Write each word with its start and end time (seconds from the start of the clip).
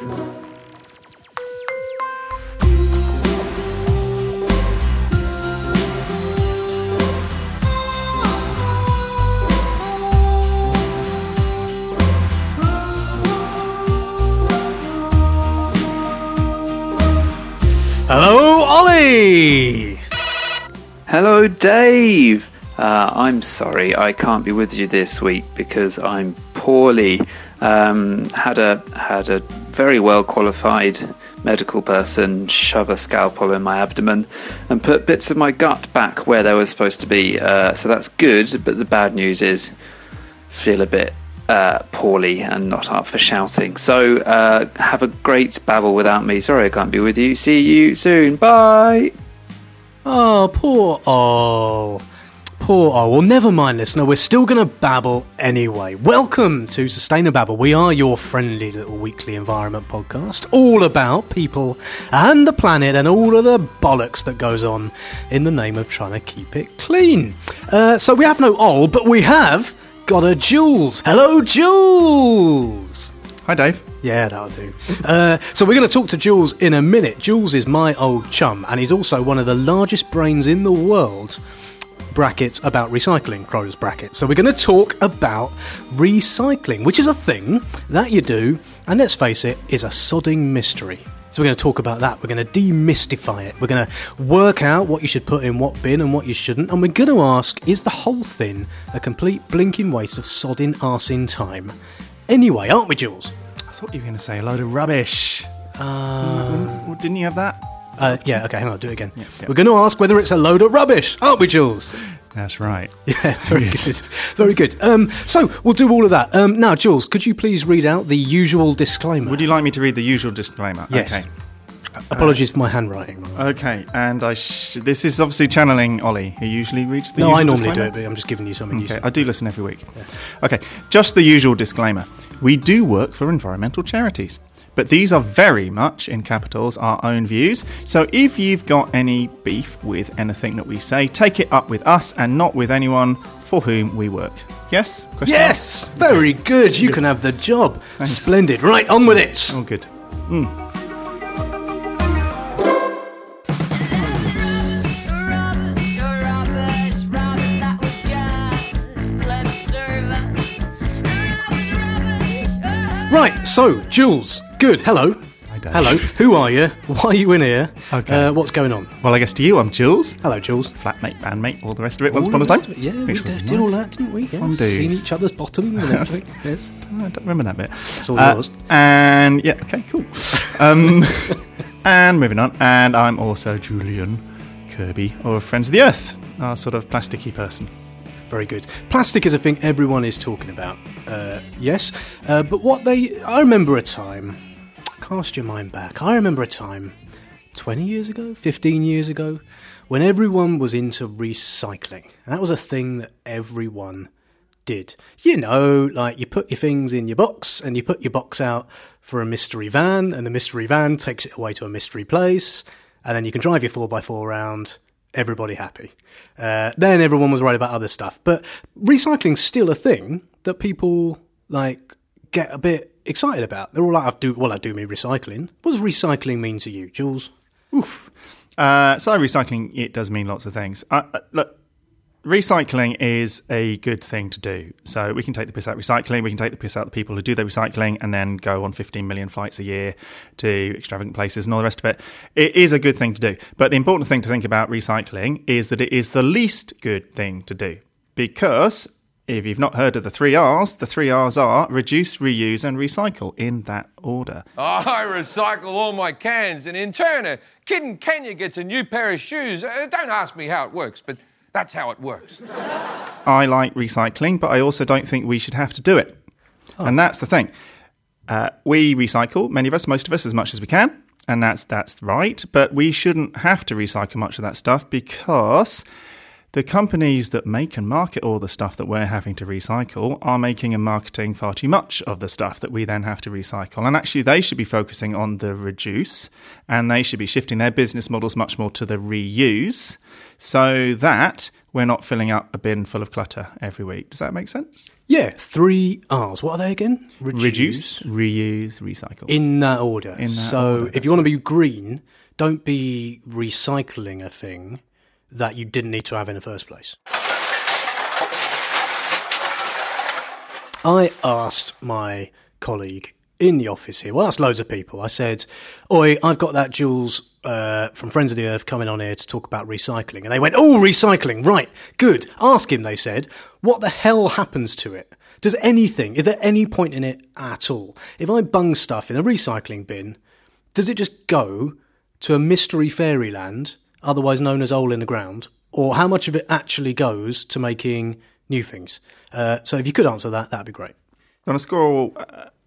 Hello, 0.00 0.14
Ollie! 18.62 19.96
Hello, 21.08 21.46
Dave. 21.46 22.48
Uh, 22.78 23.10
I'm 23.14 23.42
sorry 23.42 23.94
I 23.94 24.14
can't 24.14 24.46
be 24.46 24.52
with 24.52 24.72
you 24.72 24.86
this 24.86 25.20
week 25.20 25.44
because 25.54 25.98
I'm 25.98 26.34
poorly. 26.54 27.20
Um, 27.60 28.30
had 28.30 28.56
a 28.56 28.82
had 28.96 29.28
a 29.28 29.42
very 29.84 29.98
well 29.98 30.22
qualified 30.22 31.00
medical 31.42 31.80
person 31.80 32.46
shove 32.48 32.90
a 32.90 32.98
scalpel 32.98 33.50
in 33.54 33.62
my 33.62 33.78
abdomen 33.78 34.26
and 34.68 34.82
put 34.82 35.06
bits 35.06 35.30
of 35.30 35.38
my 35.38 35.50
gut 35.50 35.90
back 35.94 36.26
where 36.26 36.42
they 36.42 36.52
were 36.52 36.66
supposed 36.66 37.00
to 37.00 37.06
be. 37.06 37.40
Uh, 37.40 37.72
so 37.72 37.88
that's 37.88 38.08
good, 38.08 38.62
but 38.62 38.76
the 38.76 38.84
bad 38.84 39.14
news 39.14 39.40
is 39.40 39.70
feel 40.50 40.82
a 40.82 40.86
bit 40.86 41.14
uh, 41.48 41.78
poorly 41.92 42.42
and 42.42 42.68
not 42.68 42.92
up 42.92 43.06
for 43.06 43.16
shouting. 43.16 43.78
So 43.78 44.18
uh, 44.18 44.68
have 44.76 45.02
a 45.02 45.06
great 45.06 45.58
babble 45.64 45.94
without 45.94 46.26
me. 46.26 46.42
Sorry 46.42 46.66
I 46.66 46.68
can't 46.68 46.90
be 46.90 47.00
with 47.00 47.16
you. 47.16 47.34
See 47.34 47.62
you 47.62 47.94
soon. 47.94 48.36
Bye. 48.36 49.12
Oh, 50.04 50.50
poor 50.52 51.00
Ol. 51.06 52.02
Poor 52.60 52.92
Ol. 52.94 53.10
Well, 53.10 53.22
never 53.22 53.50
mind, 53.50 53.78
listener. 53.78 54.04
We're 54.04 54.16
still 54.16 54.46
going 54.46 54.60
to 54.60 54.74
babble 54.76 55.26
anyway. 55.38 55.96
Welcome 55.96 56.66
to 56.68 56.84
Sustainababble. 56.86 57.56
We 57.58 57.74
are 57.74 57.92
your 57.92 58.16
friendly 58.16 58.70
little 58.70 58.96
weekly 58.96 59.34
environment 59.34 59.88
podcast, 59.88 60.46
all 60.52 60.84
about 60.84 61.30
people 61.30 61.76
and 62.12 62.46
the 62.46 62.52
planet 62.52 62.94
and 62.94 63.08
all 63.08 63.34
of 63.36 63.44
the 63.44 63.58
bollocks 63.58 64.22
that 64.24 64.38
goes 64.38 64.62
on 64.62 64.92
in 65.30 65.42
the 65.44 65.50
name 65.50 65.76
of 65.78 65.88
trying 65.88 66.12
to 66.12 66.20
keep 66.20 66.54
it 66.54 66.76
clean. 66.78 67.34
Uh, 67.72 67.98
so 67.98 68.14
we 68.14 68.24
have 68.24 68.38
no 68.38 68.54
Ol, 68.56 68.86
but 68.86 69.04
we 69.04 69.22
have 69.22 69.74
got 70.06 70.22
a 70.22 70.36
Jules. 70.36 71.02
Hello, 71.04 71.40
Jules. 71.40 73.10
Hi, 73.46 73.54
Dave. 73.54 73.82
Yeah, 74.02 74.28
that'll 74.28 74.48
do. 74.50 74.72
Uh, 75.04 75.38
so 75.54 75.64
we're 75.64 75.74
going 75.74 75.88
to 75.88 75.92
talk 75.92 76.08
to 76.10 76.16
Jules 76.16 76.52
in 76.58 76.74
a 76.74 76.82
minute. 76.82 77.18
Jules 77.18 77.52
is 77.54 77.66
my 77.66 77.94
old 77.94 78.30
chum, 78.30 78.64
and 78.68 78.78
he's 78.78 78.92
also 78.92 79.22
one 79.22 79.38
of 79.38 79.46
the 79.46 79.54
largest 79.54 80.10
brains 80.12 80.46
in 80.46 80.62
the 80.62 80.70
world. 80.72 81.40
Brackets 82.14 82.60
about 82.64 82.90
recycling, 82.90 83.46
close 83.46 83.76
brackets. 83.76 84.18
So 84.18 84.26
we're 84.26 84.34
going 84.34 84.52
to 84.52 84.60
talk 84.60 85.00
about 85.00 85.52
recycling, 85.94 86.84
which 86.84 86.98
is 86.98 87.06
a 87.06 87.14
thing 87.14 87.60
that 87.88 88.10
you 88.10 88.20
do, 88.20 88.58
and 88.86 88.98
let's 88.98 89.14
face 89.14 89.44
it, 89.44 89.58
is 89.68 89.84
a 89.84 89.88
sodding 89.88 90.38
mystery. 90.38 90.98
So 91.30 91.40
we're 91.40 91.46
going 91.46 91.56
to 91.56 91.62
talk 91.62 91.78
about 91.78 92.00
that. 92.00 92.20
We're 92.20 92.34
going 92.34 92.44
to 92.44 92.52
demystify 92.52 93.46
it. 93.46 93.60
We're 93.60 93.68
going 93.68 93.86
to 93.86 94.22
work 94.24 94.62
out 94.62 94.88
what 94.88 95.02
you 95.02 95.08
should 95.08 95.24
put 95.24 95.44
in 95.44 95.60
what 95.60 95.80
bin 95.80 96.00
and 96.00 96.12
what 96.12 96.26
you 96.26 96.34
shouldn't. 96.34 96.70
And 96.70 96.82
we're 96.82 96.92
going 96.92 97.08
to 97.08 97.20
ask, 97.20 97.66
is 97.68 97.82
the 97.82 97.90
whole 97.90 98.24
thing 98.24 98.66
a 98.92 98.98
complete 98.98 99.40
blinking 99.48 99.92
waste 99.92 100.18
of 100.18 100.24
sodding 100.24 100.82
arse 100.82 101.10
in 101.10 101.28
time? 101.28 101.72
Anyway, 102.28 102.68
aren't 102.68 102.88
we, 102.88 102.96
Jules? 102.96 103.30
I 103.68 103.72
thought 103.72 103.94
you 103.94 104.00
were 104.00 104.06
going 104.06 104.16
to 104.16 104.22
say 104.22 104.40
a 104.40 104.42
load 104.42 104.58
of 104.58 104.74
rubbish. 104.74 105.44
Uh, 105.78 106.94
didn't 106.96 107.16
you 107.16 107.24
have 107.24 107.36
that? 107.36 107.62
Uh, 108.00 108.16
yeah, 108.24 108.44
okay, 108.46 108.58
hang 108.58 108.66
on, 108.66 108.72
I'll 108.72 108.78
do 108.78 108.88
it 108.88 108.92
again. 108.94 109.12
yeah. 109.14 109.24
We're 109.46 109.54
going 109.54 109.66
to 109.66 109.76
ask 109.76 110.00
whether 110.00 110.18
it's 110.18 110.30
a 110.30 110.36
load 110.36 110.62
of 110.62 110.72
rubbish, 110.72 111.16
aren't 111.20 111.38
we, 111.38 111.46
Jules? 111.46 111.94
That's 112.34 112.58
right. 112.60 112.90
Yeah, 113.06 113.34
very 113.46 113.68
good. 113.68 113.96
Very 114.36 114.54
good. 114.54 114.76
Um, 114.80 115.10
so, 115.26 115.50
we'll 115.64 115.74
do 115.74 115.90
all 115.90 116.04
of 116.04 116.10
that. 116.10 116.34
Um, 116.34 116.58
now, 116.60 116.74
Jules, 116.74 117.06
could 117.06 117.26
you 117.26 117.34
please 117.34 117.64
read 117.64 117.84
out 117.84 118.06
the 118.06 118.16
usual 118.16 118.72
disclaimer? 118.72 119.30
Would 119.30 119.40
you 119.40 119.48
like 119.48 119.62
me 119.64 119.70
to 119.72 119.80
read 119.80 119.94
the 119.96 120.02
usual 120.02 120.32
disclaimer? 120.32 120.86
Yes. 120.90 121.12
Okay. 121.12 121.28
Apologies 122.12 122.52
for 122.52 122.60
my 122.60 122.68
handwriting. 122.68 123.26
Okay, 123.36 123.84
and 123.92 124.22
I 124.22 124.34
sh- 124.34 124.74
this 124.74 125.04
is 125.04 125.18
obviously 125.20 125.48
channeling 125.48 126.00
Ollie, 126.02 126.36
who 126.38 126.46
usually 126.46 126.84
reads 126.84 127.12
the 127.12 127.20
no, 127.22 127.34
I 127.34 127.42
normally 127.42 127.64
do 127.70 127.74
disclaimer. 127.74 127.88
it, 127.88 127.92
but 127.94 128.04
I'm 128.04 128.14
just 128.14 128.28
giving 128.28 128.46
you 128.46 128.54
something 128.54 128.78
Okay, 128.78 128.94
useful. 128.94 129.06
I 129.06 129.10
do 129.10 129.24
listen 129.24 129.46
every 129.48 129.64
week. 129.64 129.84
Okay, 130.44 130.60
just 130.88 131.16
the 131.16 131.22
usual 131.22 131.56
disclaimer. 131.56 132.04
We 132.40 132.56
do 132.56 132.84
work 132.84 133.12
for 133.12 133.28
environmental 133.28 133.82
charities, 133.82 134.38
but 134.80 134.88
these 134.88 135.12
are 135.12 135.20
very 135.20 135.68
much, 135.68 136.08
in 136.08 136.22
capitals, 136.22 136.78
our 136.78 136.98
own 137.04 137.26
views. 137.26 137.64
So 137.84 138.06
if 138.14 138.38
you've 138.38 138.64
got 138.64 138.88
any 138.94 139.26
beef 139.44 139.76
with 139.84 140.18
anything 140.18 140.56
that 140.56 140.66
we 140.66 140.78
say, 140.78 141.06
take 141.06 141.38
it 141.38 141.52
up 141.52 141.68
with 141.68 141.86
us 141.86 142.14
and 142.16 142.38
not 142.38 142.54
with 142.54 142.70
anyone 142.70 143.16
for 143.42 143.60
whom 143.60 143.94
we 143.94 144.08
work. 144.08 144.32
Yes? 144.70 145.04
Question 145.18 145.34
mark? 145.34 145.48
Yes, 145.50 145.84
very 145.96 146.32
good. 146.32 146.78
You 146.78 146.92
can 146.92 147.04
have 147.04 147.20
the 147.20 147.32
job. 147.32 147.82
Splendid. 148.04 148.62
Right, 148.62 148.88
on 148.88 149.04
with 149.04 149.18
it. 149.18 149.50
Oh, 149.52 149.62
good. 149.62 149.84
Rubbish, 150.30 150.69
Right, 163.10 163.32
so, 163.46 163.80
Jules, 163.82 164.40
good. 164.58 164.80
Hello. 164.80 165.14
Dave. 165.60 165.72
Hello. 165.72 165.96
Who 166.16 166.34
are 166.36 166.50
you? 166.50 166.68
Why 166.86 167.10
are 167.10 167.14
you 167.14 167.32
in 167.32 167.42
here? 167.42 167.70
Okay. 167.92 168.26
Uh, 168.28 168.32
what's 168.32 168.50
going 168.50 168.72
on? 168.72 168.88
Well, 169.02 169.12
I 169.14 169.18
guess 169.18 169.34
to 169.34 169.42
you, 169.42 169.58
I'm 169.58 169.70
Jules. 169.70 170.14
Hello, 170.22 170.40
Jules. 170.40 170.70
Flatmate, 170.70 171.20
bandmate, 171.20 171.62
all 171.62 171.74
the 171.74 171.82
rest 171.82 172.00
of 172.00 172.06
it. 172.06 172.14
Once 172.14 172.28
upon 172.28 172.40
a 172.40 172.46
time. 172.46 172.60
rest 172.60 172.70
of 172.70 172.78
it, 172.78 172.82
Yeah, 172.82 172.92
we 172.94 173.04
Which 173.06 173.24
did, 173.24 173.34
was 173.34 173.42
did 173.42 173.60
all 173.60 173.66
nice. 173.68 173.74
that, 173.74 173.90
didn't 173.90 174.12
we? 174.14 174.22
Yeah, 174.28 174.54
Seen 174.54 174.90
each 174.92 175.12
other's 175.12 175.32
bottoms 175.32 175.82
and 175.82 175.92
everything. 175.98 176.34
yes. 176.44 176.70
I 176.94 177.08
don't 177.08 177.16
remember 177.26 177.44
that 177.44 177.56
bit. 177.58 177.70
It's 177.72 178.08
all 178.08 178.18
Uh, 178.18 178.34
yours. 178.34 178.50
And 178.70 179.44
yeah, 179.44 179.58
okay, 179.64 179.84
cool. 179.90 180.04
Um, 180.60 181.04
and 181.84 182.18
moving 182.20 182.38
on. 182.38 182.56
And 182.60 182.96
I'm 182.96 183.18
also 183.18 183.58
Julian 183.58 184.18
Kirby 184.70 185.12
of 185.24 185.44
Friends 185.44 185.68
of 185.68 185.72
the 185.72 185.82
Earth, 185.82 186.16
our 186.40 186.56
sort 186.56 186.74
of 186.74 186.88
plasticky 186.88 187.34
person. 187.34 187.68
Very 188.30 188.46
good. 188.46 188.64
Plastic 188.90 189.26
is 189.26 189.34
a 189.34 189.38
thing 189.38 189.58
everyone 189.60 190.04
is 190.04 190.16
talking 190.16 190.50
about. 190.50 190.78
Uh, 191.08 191.40
yes, 191.58 191.90
uh, 192.28 192.44
but 192.44 192.62
what 192.62 192.84
they. 192.84 193.20
I 193.22 193.40
remember 193.40 193.76
a 193.76 193.82
time. 193.82 194.36
Cast 195.00 195.36
your 195.36 195.44
mind 195.44 195.72
back. 195.72 196.00
I 196.00 196.14
remember 196.14 196.40
a 196.40 196.46
time 196.46 196.92
20 197.54 197.82
years 197.82 198.08
ago, 198.08 198.32
15 198.32 198.84
years 198.84 199.08
ago, 199.08 199.40
when 199.88 200.00
everyone 200.00 200.60
was 200.60 200.74
into 200.74 201.08
recycling. 201.08 202.04
And 202.24 202.32
that 202.32 202.40
was 202.40 202.50
a 202.50 202.56
thing 202.56 202.98
that 202.98 203.10
everyone 203.26 204.08
did. 204.64 204.94
You 205.18 205.36
know, 205.36 205.90
like 205.92 206.20
you 206.20 206.26
put 206.26 206.52
your 206.52 206.58
things 206.58 206.92
in 206.92 207.08
your 207.08 207.16
box 207.16 207.60
and 207.60 207.76
you 207.76 207.82
put 207.82 208.02
your 208.02 208.12
box 208.12 208.40
out 208.40 208.68
for 209.00 209.20
a 209.20 209.26
mystery 209.26 209.66
van, 209.66 210.12
and 210.12 210.24
the 210.24 210.30
mystery 210.30 210.66
van 210.66 210.96
takes 210.98 211.26
it 211.26 211.36
away 211.36 211.52
to 211.54 211.64
a 211.64 211.68
mystery 211.68 212.04
place, 212.04 212.62
and 213.04 213.16
then 213.16 213.24
you 213.24 213.32
can 213.32 213.40
drive 213.40 213.64
your 213.64 213.72
4x4 213.72 214.24
around. 214.24 214.76
Everybody 215.14 215.54
happy. 215.54 215.92
Uh, 216.38 216.72
then 216.76 217.00
everyone 217.00 217.30
was 217.30 217.42
worried 217.42 217.56
about 217.56 217.70
other 217.70 217.88
stuff. 217.88 218.20
But 218.24 218.44
recycling's 218.80 219.40
still 219.40 219.70
a 219.70 219.74
thing 219.74 220.22
that 220.44 220.54
people 220.54 221.18
like 221.48 221.96
get 222.30 222.52
a 222.52 222.58
bit 222.58 222.94
excited 223.04 223.42
about. 223.42 223.74
They're 223.74 223.82
all 223.82 223.92
like, 223.92 224.14
I 224.14 224.16
do, 224.18 224.34
well, 224.34 224.52
I 224.52 224.56
do 224.56 224.72
mean 224.72 224.88
recycling. 224.88 225.48
What 225.62 225.72
does 225.72 225.80
recycling 225.80 226.38
mean 226.38 226.58
to 226.60 226.70
you, 226.70 226.90
Jules? 226.90 227.30
Oof. 227.74 228.10
Uh, 228.56 228.98
so 228.98 229.18
recycling, 229.18 229.70
it 229.74 229.92
does 229.92 230.10
mean 230.10 230.26
lots 230.26 230.46
of 230.46 230.52
things. 230.52 230.84
Look, 231.32 231.58
recycling 232.24 232.96
is 233.00 233.42
a 233.48 233.78
good 233.78 234.02
thing 234.02 234.30
to 234.30 234.40
do. 234.40 234.72
So 234.84 235.12
we 235.12 235.22
can 235.22 235.32
take 235.32 235.46
the 235.46 235.52
piss 235.52 235.66
out 235.66 235.74
of 235.74 235.80
recycling. 235.80 236.22
We 236.22 236.30
can 236.30 236.36
take 236.36 236.50
the 236.50 236.56
piss 236.56 236.76
out 236.76 236.86
of 236.86 236.90
the 236.90 236.94
people 236.94 237.16
who 237.16 237.22
do 237.22 237.34
their 237.34 237.44
recycling 237.44 237.98
and 238.00 238.12
then 238.12 238.36
go 238.36 238.64
on 238.64 238.72
15 238.72 239.06
million 239.06 239.28
flights 239.28 239.58
a 239.58 239.62
year 239.62 239.94
to 240.38 240.74
extravagant 240.76 241.14
places 241.14 241.46
and 241.46 241.54
all 241.54 241.60
the 241.60 241.64
rest 241.64 241.80
of 241.80 241.86
it. 241.86 242.00
It 242.36 242.54
is 242.56 242.72
a 242.72 242.78
good 242.78 242.96
thing 242.96 243.14
to 243.14 243.20
do. 243.20 243.36
But 243.56 243.70
the 243.70 243.76
important 243.76 244.08
thing 244.08 244.20
to 244.22 244.28
think 244.28 244.44
about 244.44 244.70
recycling 244.70 245.42
is 245.46 245.68
that 245.70 245.80
it 245.80 245.92
is 245.92 246.10
the 246.10 246.22
least 246.22 246.74
good 246.80 247.12
thing 247.12 247.42
to 247.42 247.54
do 247.54 247.78
because 248.14 248.86
if 249.26 249.46
you've 249.46 249.58
not 249.58 249.76
heard 249.76 249.96
of 249.96 250.02
the 250.02 250.10
three 250.10 250.34
R's, 250.34 250.74
the 250.74 250.86
three 250.86 251.08
R's 251.08 251.36
are 251.36 251.68
reduce, 251.70 252.16
reuse, 252.16 252.64
and 252.64 252.76
recycle 252.76 253.32
in 253.38 253.62
that 253.62 253.88
order. 254.02 254.44
I 254.58 255.04
recycle 255.04 255.66
all 255.66 255.92
my 255.92 256.12
cans, 256.12 256.66
and 256.66 256.76
in 256.76 256.92
turn, 256.92 257.26
a 257.26 257.38
kid 257.64 257.82
in 257.82 257.96
Kenya 257.96 258.34
gets 258.34 258.58
a 258.58 258.64
new 258.64 258.84
pair 258.84 259.12
of 259.12 259.20
shoes. 259.20 259.62
Uh, 259.62 259.86
don't 259.88 260.10
ask 260.10 260.34
me 260.34 260.48
how 260.48 260.66
it 260.66 260.72
works, 260.72 261.00
but 261.04 261.16
that's 261.52 261.74
how 261.74 261.90
it 261.90 262.00
works. 262.00 262.40
I 263.26 263.46
like 263.46 263.74
recycling, 263.74 264.40
but 264.40 264.50
I 264.50 264.60
also 264.60 264.84
don't 264.84 265.06
think 265.06 265.26
we 265.26 265.38
should 265.38 265.54
have 265.54 265.72
to 265.74 265.82
do 265.82 265.98
it. 265.98 266.16
And 266.78 266.98
that's 266.98 267.18
the 267.18 267.26
thing. 267.26 267.50
Uh, 268.28 268.50
we 268.64 268.94
recycle, 268.94 269.50
many 269.50 269.68
of 269.68 269.74
us, 269.74 269.86
most 269.86 270.06
of 270.06 270.12
us, 270.12 270.24
as 270.24 270.32
much 270.32 270.54
as 270.54 270.60
we 270.60 270.66
can, 270.66 271.02
and 271.26 271.42
that's 271.42 271.64
that's 271.64 272.02
right. 272.02 272.42
But 272.52 272.72
we 272.72 272.92
shouldn't 272.92 273.38
have 273.38 273.66
to 273.66 273.74
recycle 273.74 274.16
much 274.16 274.38
of 274.38 274.42
that 274.42 274.56
stuff 274.56 274.88
because 274.88 275.84
the 276.52 276.62
companies 276.62 277.30
that 277.30 277.46
make 277.46 277.76
and 277.76 277.88
market 277.88 278.22
all 278.24 278.38
the 278.38 278.48
stuff 278.48 278.76
that 278.76 278.86
we're 278.86 279.06
having 279.06 279.34
to 279.36 279.46
recycle 279.46 280.18
are 280.22 280.38
making 280.38 280.74
and 280.74 280.82
marketing 280.82 281.34
far 281.34 281.54
too 281.54 281.68
much 281.68 282.02
of 282.02 282.20
the 282.20 282.28
stuff 282.28 282.58
that 282.60 282.72
we 282.72 282.84
then 282.84 283.02
have 283.02 283.20
to 283.20 283.30
recycle. 283.30 283.86
And 283.86 283.96
actually, 283.96 284.22
they 284.22 284.40
should 284.40 284.58
be 284.58 284.64
focusing 284.64 285.14
on 285.14 285.38
the 285.38 285.54
reduce 285.54 286.30
and 286.68 286.90
they 286.90 287.02
should 287.02 287.18
be 287.18 287.26
shifting 287.26 287.58
their 287.58 287.70
business 287.70 288.08
models 288.08 288.36
much 288.36 288.58
more 288.58 288.70
to 288.72 288.86
the 288.86 288.96
reuse 288.96 289.98
so 290.42 290.94
that 290.94 291.50
we're 291.70 291.84
not 291.84 292.02
filling 292.02 292.30
up 292.30 292.48
a 292.54 292.58
bin 292.58 292.86
full 292.86 293.02
of 293.02 293.10
clutter 293.10 293.48
every 293.60 293.84
week. 293.84 294.08
Does 294.08 294.20
that 294.20 294.32
make 294.32 294.48
sense? 294.48 294.88
Yeah, 295.06 295.30
three 295.36 296.02
R's. 296.08 296.42
What 296.42 296.52
are 296.52 296.58
they 296.58 296.72
again? 296.72 297.10
Reduce, 297.20 298.00
reuse, 298.00 298.80
recycle. 298.80 299.28
In 299.28 299.60
that 299.60 299.80
order. 299.80 300.12
In 300.12 300.28
that 300.28 300.30
so 300.30 300.78
order, 300.80 300.90
if 300.94 301.04
you 301.04 301.10
want 301.10 301.20
to 301.20 301.24
be 301.24 301.36
green, 301.36 302.00
don't 302.38 302.64
be 302.64 303.20
recycling 303.28 304.24
a 304.24 304.30
thing 304.30 304.80
that 305.30 305.56
you 305.56 305.66
didn't 305.66 305.90
need 305.90 306.06
to 306.06 306.14
have 306.14 306.28
in 306.28 306.36
the 306.36 306.40
first 306.40 306.66
place. 306.66 306.96
I 310.82 311.12
asked 311.22 311.80
my 311.82 312.30
colleague 312.60 313.12
in 313.40 313.58
the 313.58 313.68
office 313.68 314.02
here, 314.02 314.14
well, 314.14 314.26
that's 314.26 314.38
loads 314.38 314.60
of 314.60 314.68
people. 314.68 315.00
I 315.00 315.08
said, 315.08 315.46
Oi, 315.90 316.16
I've 316.22 316.38
got 316.38 316.52
that 316.52 316.70
Jules 316.70 317.22
uh, 317.42 317.88
from 317.88 318.10
Friends 318.10 318.30
of 318.30 318.36
the 318.36 318.46
Earth 318.46 318.66
coming 318.66 318.86
on 318.86 319.00
here 319.00 319.14
to 319.14 319.26
talk 319.26 319.46
about 319.46 319.66
recycling. 319.66 320.22
And 320.22 320.30
they 320.30 320.38
went, 320.38 320.54
Oh, 320.56 320.78
recycling, 320.78 321.44
right, 321.44 321.68
good. 321.96 322.30
Ask 322.40 322.70
him, 322.70 322.82
they 322.82 322.96
said, 322.96 323.26
what 323.60 323.80
the 323.80 323.88
hell 323.88 324.30
happens 324.30 324.76
to 324.76 324.94
it? 324.94 325.14
Does 325.40 325.56
anything, 325.60 326.16
is 326.16 326.26
there 326.26 326.38
any 326.40 326.66
point 326.66 326.94
in 326.94 327.02
it 327.02 327.26
at 327.36 327.70
all? 327.70 327.96
If 328.18 328.28
I 328.28 328.42
bung 328.42 328.74
stuff 328.74 329.10
in 329.10 329.16
a 329.16 329.24
recycling 329.24 329.86
bin, 329.86 330.18
does 330.74 330.88
it 330.88 330.96
just 330.96 331.26
go 331.26 331.74
to 332.20 332.34
a 332.34 332.38
mystery 332.38 332.88
fairyland, 332.88 333.76
otherwise 334.02 334.40
known 334.40 334.60
as 334.60 334.70
hole 334.70 334.92
in 334.92 335.00
the 335.00 335.06
ground? 335.06 335.48
Or 335.72 335.94
how 335.94 336.08
much 336.08 336.28
of 336.28 336.36
it 336.36 336.46
actually 336.48 336.92
goes 336.92 337.44
to 337.46 337.58
making 337.58 338.20
new 338.48 338.62
things? 338.62 339.00
Uh, 339.32 339.60
so 339.62 339.78
if 339.78 339.86
you 339.86 339.92
could 339.92 340.06
answer 340.06 340.28
that, 340.30 340.50
that'd 340.50 340.66
be 340.66 340.72
great. 340.72 340.94
On 341.46 341.54
a 341.54 341.58
score 341.58 342.12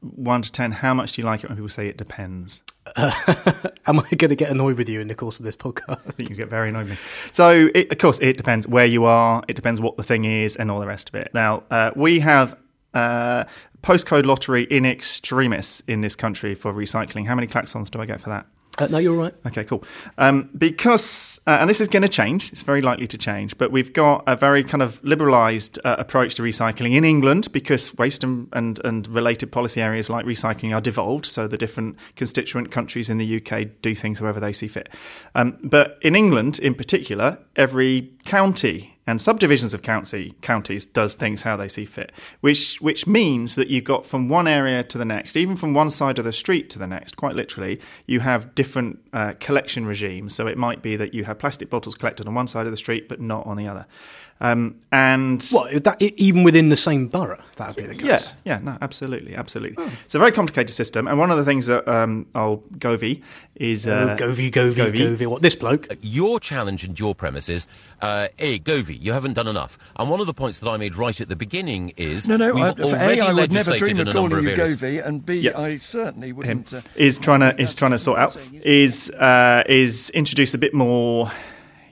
uh, 0.03 0.07
1 0.07 0.41
to 0.43 0.51
10, 0.51 0.71
how 0.71 0.93
much 0.93 1.13
do 1.13 1.21
you 1.21 1.25
like 1.25 1.43
it 1.43 1.49
when 1.49 1.57
people 1.57 1.69
say 1.69 1.87
it 1.87 1.97
depends? 1.97 2.63
Am 2.97 3.99
I 3.99 4.09
going 4.15 4.29
to 4.29 4.35
get 4.35 4.49
annoyed 4.49 4.77
with 4.77 4.89
you 4.89 4.99
in 4.99 5.07
the 5.07 5.15
course 5.15 5.39
of 5.39 5.45
this 5.45 5.55
podcast? 5.55 5.99
I 6.07 6.11
think 6.11 6.29
you 6.29 6.35
get 6.35 6.49
very 6.49 6.69
annoyed 6.69 6.89
with 6.89 6.91
me. 6.91 6.97
So, 7.31 7.69
it, 7.73 7.91
of 7.91 7.97
course, 7.97 8.19
it 8.21 8.37
depends 8.37 8.67
where 8.67 8.85
you 8.85 9.05
are. 9.05 9.43
It 9.47 9.55
depends 9.55 9.79
what 9.79 9.97
the 9.97 10.03
thing 10.03 10.25
is, 10.25 10.55
and 10.55 10.69
all 10.69 10.79
the 10.79 10.87
rest 10.87 11.09
of 11.09 11.15
it. 11.15 11.31
Now, 11.33 11.63
uh, 11.71 11.91
we 11.95 12.19
have 12.19 12.57
uh, 12.93 13.45
postcode 13.81 14.25
lottery 14.25 14.63
in 14.63 14.85
extremis 14.85 15.81
in 15.87 16.01
this 16.01 16.15
country 16.15 16.55
for 16.55 16.73
recycling. 16.73 17.25
How 17.25 17.35
many 17.35 17.47
klaxons 17.47 17.89
do 17.89 18.01
I 18.01 18.05
get 18.05 18.19
for 18.19 18.29
that? 18.29 18.47
Uh, 18.77 18.87
no, 18.87 18.97
you're 18.97 19.13
right. 19.13 19.33
Okay, 19.45 19.63
cool. 19.63 19.83
Um, 20.17 20.49
because, 20.57 21.32
uh, 21.45 21.57
and 21.59 21.69
this 21.69 21.81
is 21.81 21.87
going 21.87 22.03
to 22.03 22.09
change, 22.09 22.51
it's 22.51 22.63
very 22.63 22.81
likely 22.81 23.07
to 23.07 23.17
change, 23.17 23.57
but 23.57 23.71
we've 23.71 23.91
got 23.91 24.23
a 24.27 24.35
very 24.35 24.63
kind 24.63 24.81
of 24.81 25.01
liberalised 25.01 25.77
uh, 25.83 25.95
approach 25.99 26.35
to 26.35 26.41
recycling 26.41 26.95
in 26.95 27.03
England 27.03 27.51
because 27.51 27.93
waste 27.97 28.23
and, 28.23 28.47
and, 28.53 28.79
and 28.85 29.07
related 29.07 29.51
policy 29.51 29.81
areas 29.81 30.09
like 30.09 30.25
recycling 30.25 30.73
are 30.73 30.79
devolved. 30.79 31.25
So 31.25 31.47
the 31.47 31.57
different 31.57 31.97
constituent 32.15 32.71
countries 32.71 33.09
in 33.09 33.17
the 33.17 33.37
UK 33.37 33.67
do 33.81 33.93
things 33.93 34.19
however 34.19 34.39
they 34.39 34.53
see 34.53 34.69
fit. 34.69 34.87
Um, 35.35 35.57
but 35.61 35.97
in 36.01 36.15
England, 36.15 36.59
in 36.59 36.75
particular, 36.75 37.39
every 37.57 38.13
county 38.23 38.92
and 39.05 39.19
subdivisions 39.19 39.73
of 39.73 39.81
county 39.81 40.33
counties 40.41 40.85
does 40.85 41.15
things 41.15 41.41
how 41.41 41.57
they 41.57 41.67
see 41.67 41.85
fit, 41.85 42.11
which 42.41 42.81
which 42.81 43.05
means 43.05 43.55
that 43.55 43.67
you've 43.67 43.83
got 43.83 44.05
from 44.05 44.29
one 44.29 44.47
area 44.47 44.83
to 44.83 44.97
the 44.97 45.05
next, 45.05 45.35
even 45.35 45.55
from 45.55 45.73
one 45.73 45.89
side 45.89 46.19
of 46.19 46.25
the 46.25 46.31
street 46.31 46.69
to 46.71 46.79
the 46.79 46.87
next, 46.87 47.17
quite 47.17 47.35
literally, 47.35 47.79
you 48.07 48.21
have 48.21 48.55
different 48.55 48.99
uh, 49.11 49.33
collection 49.39 49.85
regimes. 49.85 50.33
So 50.33 50.47
it 50.47 50.57
might 50.57 50.81
be 50.81 50.95
that 50.95 51.13
you 51.13 51.25
have 51.25 51.39
plastic 51.39 51.69
bottles 51.69 51.95
collected 51.95 52.27
on 52.27 52.33
one 52.33 52.47
side 52.47 52.65
of 52.65 52.71
the 52.71 52.77
street, 52.77 53.09
but 53.09 53.19
not 53.19 53.45
on 53.45 53.57
the 53.57 53.67
other. 53.67 53.85
Um, 54.43 54.75
and 54.91 55.41
What, 55.51 55.83
that, 55.85 56.01
even 56.01 56.43
within 56.43 56.67
the 56.67 56.75
same 56.75 57.07
borough, 57.07 57.41
that 57.55 57.67
would 57.69 57.75
be 57.77 57.83
the 57.87 57.95
case. 57.95 58.05
yeah, 58.05 58.21
yeah, 58.43 58.59
no, 58.61 58.77
absolutely, 58.81 59.35
absolutely. 59.35 59.83
It's 60.03 60.15
a 60.15 60.19
very 60.19 60.33
complicated 60.33 60.75
system, 60.75 61.07
and 61.07 61.17
one 61.17 61.31
of 61.31 61.37
the 61.37 61.45
things 61.45 61.67
that 61.67 61.87
um, 61.87 62.27
old 62.35 62.77
Govey 62.77 63.21
is 63.55 63.87
Oh, 63.87 63.93
uh, 64.09 64.17
Govey, 64.17 64.51
Govey, 64.51 64.73
Govey. 64.75 65.17
Govey. 65.17 65.27
What, 65.27 65.41
this 65.41 65.55
bloke? 65.55 65.87
Your 66.01 66.41
challenge 66.41 66.83
and 66.83 66.99
your 66.99 67.15
premise 67.15 67.47
is, 67.47 67.67
uh, 68.01 68.27
A, 68.37 68.59
Govey, 68.59 69.01
you 69.01 69.13
haven't 69.13 69.33
done 69.33 69.47
enough. 69.47 69.77
And 69.97 70.09
one 70.09 70.19
of 70.19 70.27
the 70.27 70.33
points 70.33 70.59
that 70.59 70.69
I 70.69 70.75
made 70.75 70.95
right 70.97 71.19
at 71.21 71.29
the 71.29 71.35
beginning 71.37 71.93
is 71.95 72.27
No, 72.27 72.35
no. 72.35 72.53
we've 72.53 72.63
I, 72.63 72.73
for 72.73 72.81
already 72.83 73.19
A, 73.21 73.25
I 73.25 73.31
would 73.33 73.53
never 73.53 73.71
legislated 73.71 73.77
dream 73.79 73.95
in 74.01 74.01
of 74.01 74.07
a 74.09 74.13
number 74.19 74.35
calling 74.35 74.45
of 74.51 74.57
you 74.57 74.61
areas. 74.63 74.75
Govey, 74.81 75.07
and 75.07 75.25
B, 75.25 75.35
Yeah. 75.35 75.57
I 75.57 75.77
certainly 75.77 76.33
wouldn't. 76.33 76.73
Uh, 76.73 76.81
is 76.95 77.17
trying 77.17 77.39
to 77.39 77.55
is 77.61 77.73
trying 77.75 77.91
to 77.91 77.99
sort 77.99 78.19
out 78.19 78.33
saying, 78.33 78.61
is 78.65 79.09
uh, 79.11 79.63
is 79.69 80.09
introduce 80.09 80.53
a 80.53 80.57
bit 80.57 80.73
more 80.73 81.31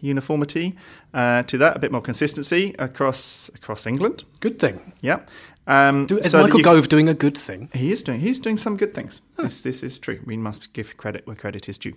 uniformity 0.01 0.75
uh, 1.13 1.43
to 1.43 1.57
that, 1.57 1.75
a 1.75 1.79
bit 1.79 1.91
more 1.91 2.01
consistency 2.01 2.75
across 2.79 3.49
across 3.55 3.85
England. 3.85 4.23
Good 4.39 4.59
thing. 4.59 4.93
Yeah. 5.01 5.21
Um, 5.67 6.07
Do, 6.07 6.17
is 6.17 6.31
so 6.31 6.41
Michael 6.41 6.61
Gove 6.61 6.89
doing 6.89 7.07
a 7.07 7.13
good 7.13 7.37
thing? 7.37 7.69
He 7.73 7.91
is 7.91 8.01
doing. 8.01 8.19
He's 8.19 8.39
doing 8.39 8.57
some 8.57 8.77
good 8.77 8.95
things. 8.95 9.21
This, 9.37 9.61
this 9.61 9.83
is 9.83 9.99
true. 9.99 10.19
We 10.25 10.35
must 10.35 10.73
give 10.73 10.97
credit 10.97 11.25
where 11.27 11.35
credit 11.35 11.69
is 11.69 11.77
due. 11.77 11.93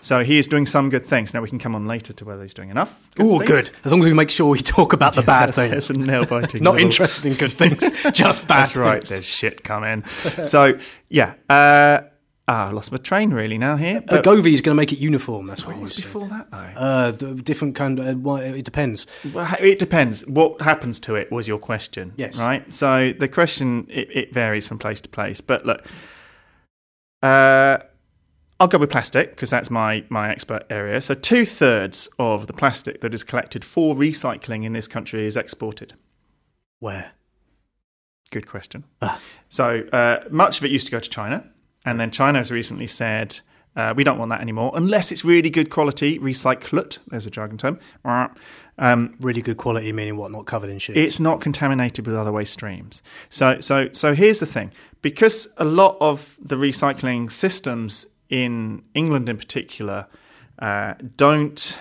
So 0.00 0.24
he 0.24 0.38
is 0.38 0.48
doing 0.48 0.66
some 0.66 0.88
good 0.88 1.04
things. 1.04 1.34
Now 1.34 1.42
we 1.42 1.48
can 1.48 1.58
come 1.58 1.74
on 1.74 1.86
later 1.86 2.12
to 2.14 2.24
whether 2.24 2.42
he's 2.42 2.54
doing 2.54 2.70
enough. 2.70 3.08
Oh, 3.18 3.40
good. 3.40 3.70
As 3.84 3.92
long 3.92 4.00
as 4.00 4.06
we 4.06 4.14
make 4.14 4.30
sure 4.30 4.48
we 4.48 4.58
talk 4.58 4.94
about 4.94 5.14
the 5.14 5.22
bad 5.34 5.54
things. 5.54 5.70
There's 5.70 5.86
some 5.86 6.02
nail 6.02 6.24
biting. 6.24 6.62
Not 6.64 6.80
interested 6.80 7.26
in 7.26 7.34
good 7.34 7.52
things, 7.52 7.82
just 8.12 8.48
bad 8.48 8.64
That's 8.66 8.76
right. 8.76 8.98
things. 9.00 9.08
There's 9.10 9.24
shit 9.26 9.62
coming. 9.64 10.04
so 10.42 10.78
yeah. 11.10 11.34
Uh, 11.48 12.00
ah, 12.48 12.68
I 12.68 12.70
lost 12.72 12.92
my 12.92 12.98
train 12.98 13.30
really 13.32 13.58
now 13.58 13.76
here. 13.76 14.02
Uh, 14.08 14.20
Govey's 14.20 14.60
going 14.60 14.74
to 14.76 14.80
make 14.80 14.92
it 14.92 14.98
uniform. 14.98 15.46
That's 15.46 15.62
what 15.62 15.68
what 15.70 15.76
you 15.76 15.82
was 15.82 15.94
said. 15.94 16.02
before 16.04 16.28
that 16.28 16.50
though? 16.50 16.56
Uh, 16.80 17.10
different 17.42 17.74
kind. 17.74 17.98
Of, 17.98 18.06
uh, 18.06 18.12
why- 18.14 18.42
it 18.42 18.64
depends. 18.64 19.06
Well, 19.32 19.48
it 19.60 19.78
depends. 19.78 20.26
What 20.26 20.60
happens 20.62 21.00
to 21.00 21.14
it 21.16 21.30
was 21.32 21.48
your 21.48 21.58
question. 21.58 22.12
Yes. 22.16 22.38
Right. 22.38 22.72
So 22.72 23.12
the 23.18 23.28
question 23.28 23.86
it, 23.88 24.08
it 24.14 24.34
varies 24.34 24.68
from 24.68 24.78
place 24.78 25.00
to 25.02 25.08
place. 25.08 25.40
But 25.40 25.64
look, 25.66 25.86
uh, 27.22 27.78
I'll 28.60 28.68
go 28.68 28.78
with 28.78 28.90
plastic 28.90 29.30
because 29.30 29.50
that's 29.50 29.70
my 29.70 30.04
my 30.08 30.30
expert 30.30 30.64
area. 30.70 31.00
So 31.00 31.14
two 31.14 31.44
thirds 31.44 32.08
of 32.18 32.46
the 32.46 32.52
plastic 32.52 33.00
that 33.00 33.12
is 33.14 33.24
collected 33.24 33.64
for 33.64 33.94
recycling 33.94 34.64
in 34.64 34.72
this 34.72 34.86
country 34.86 35.26
is 35.26 35.36
exported. 35.36 35.94
Where? 36.78 37.12
Good 38.30 38.46
question. 38.46 38.84
Ah. 39.02 39.20
So 39.48 39.86
uh, 39.92 40.24
much 40.30 40.58
of 40.58 40.64
it 40.64 40.70
used 40.70 40.86
to 40.86 40.90
go 40.92 40.98
to 41.00 41.08
China, 41.08 41.48
and 41.84 41.98
then 42.00 42.10
China 42.10 42.38
has 42.38 42.50
recently 42.50 42.86
said. 42.86 43.40
Uh, 43.76 43.92
we 43.96 44.04
don't 44.04 44.18
want 44.18 44.28
that 44.28 44.40
anymore 44.40 44.70
unless 44.76 45.10
it's 45.10 45.24
really 45.24 45.50
good 45.50 45.68
quality. 45.68 46.16
Recycle 46.20 46.78
it. 46.78 47.00
There's 47.08 47.26
a 47.26 47.30
jargon 47.30 47.58
term. 47.58 47.80
Um, 48.78 49.14
Really 49.20 49.42
good 49.42 49.56
quality, 49.56 49.92
meaning 49.92 50.16
what? 50.16 50.30
Not 50.30 50.46
covered 50.46 50.70
in 50.70 50.78
shit. 50.78 50.96
it's 50.96 51.20
not 51.20 51.40
contaminated 51.40 52.06
with 52.06 52.16
other 52.16 52.32
waste 52.32 52.52
streams. 52.52 53.02
So, 53.30 53.60
so, 53.60 53.88
so 53.92 54.14
here's 54.14 54.40
the 54.40 54.46
thing: 54.46 54.72
because 55.02 55.48
a 55.56 55.64
lot 55.64 55.96
of 56.00 56.38
the 56.40 56.56
recycling 56.56 57.30
systems 57.30 58.06
in 58.28 58.82
England, 58.94 59.28
in 59.28 59.36
particular, 59.36 60.06
uh, 60.58 60.94
don't, 61.16 61.78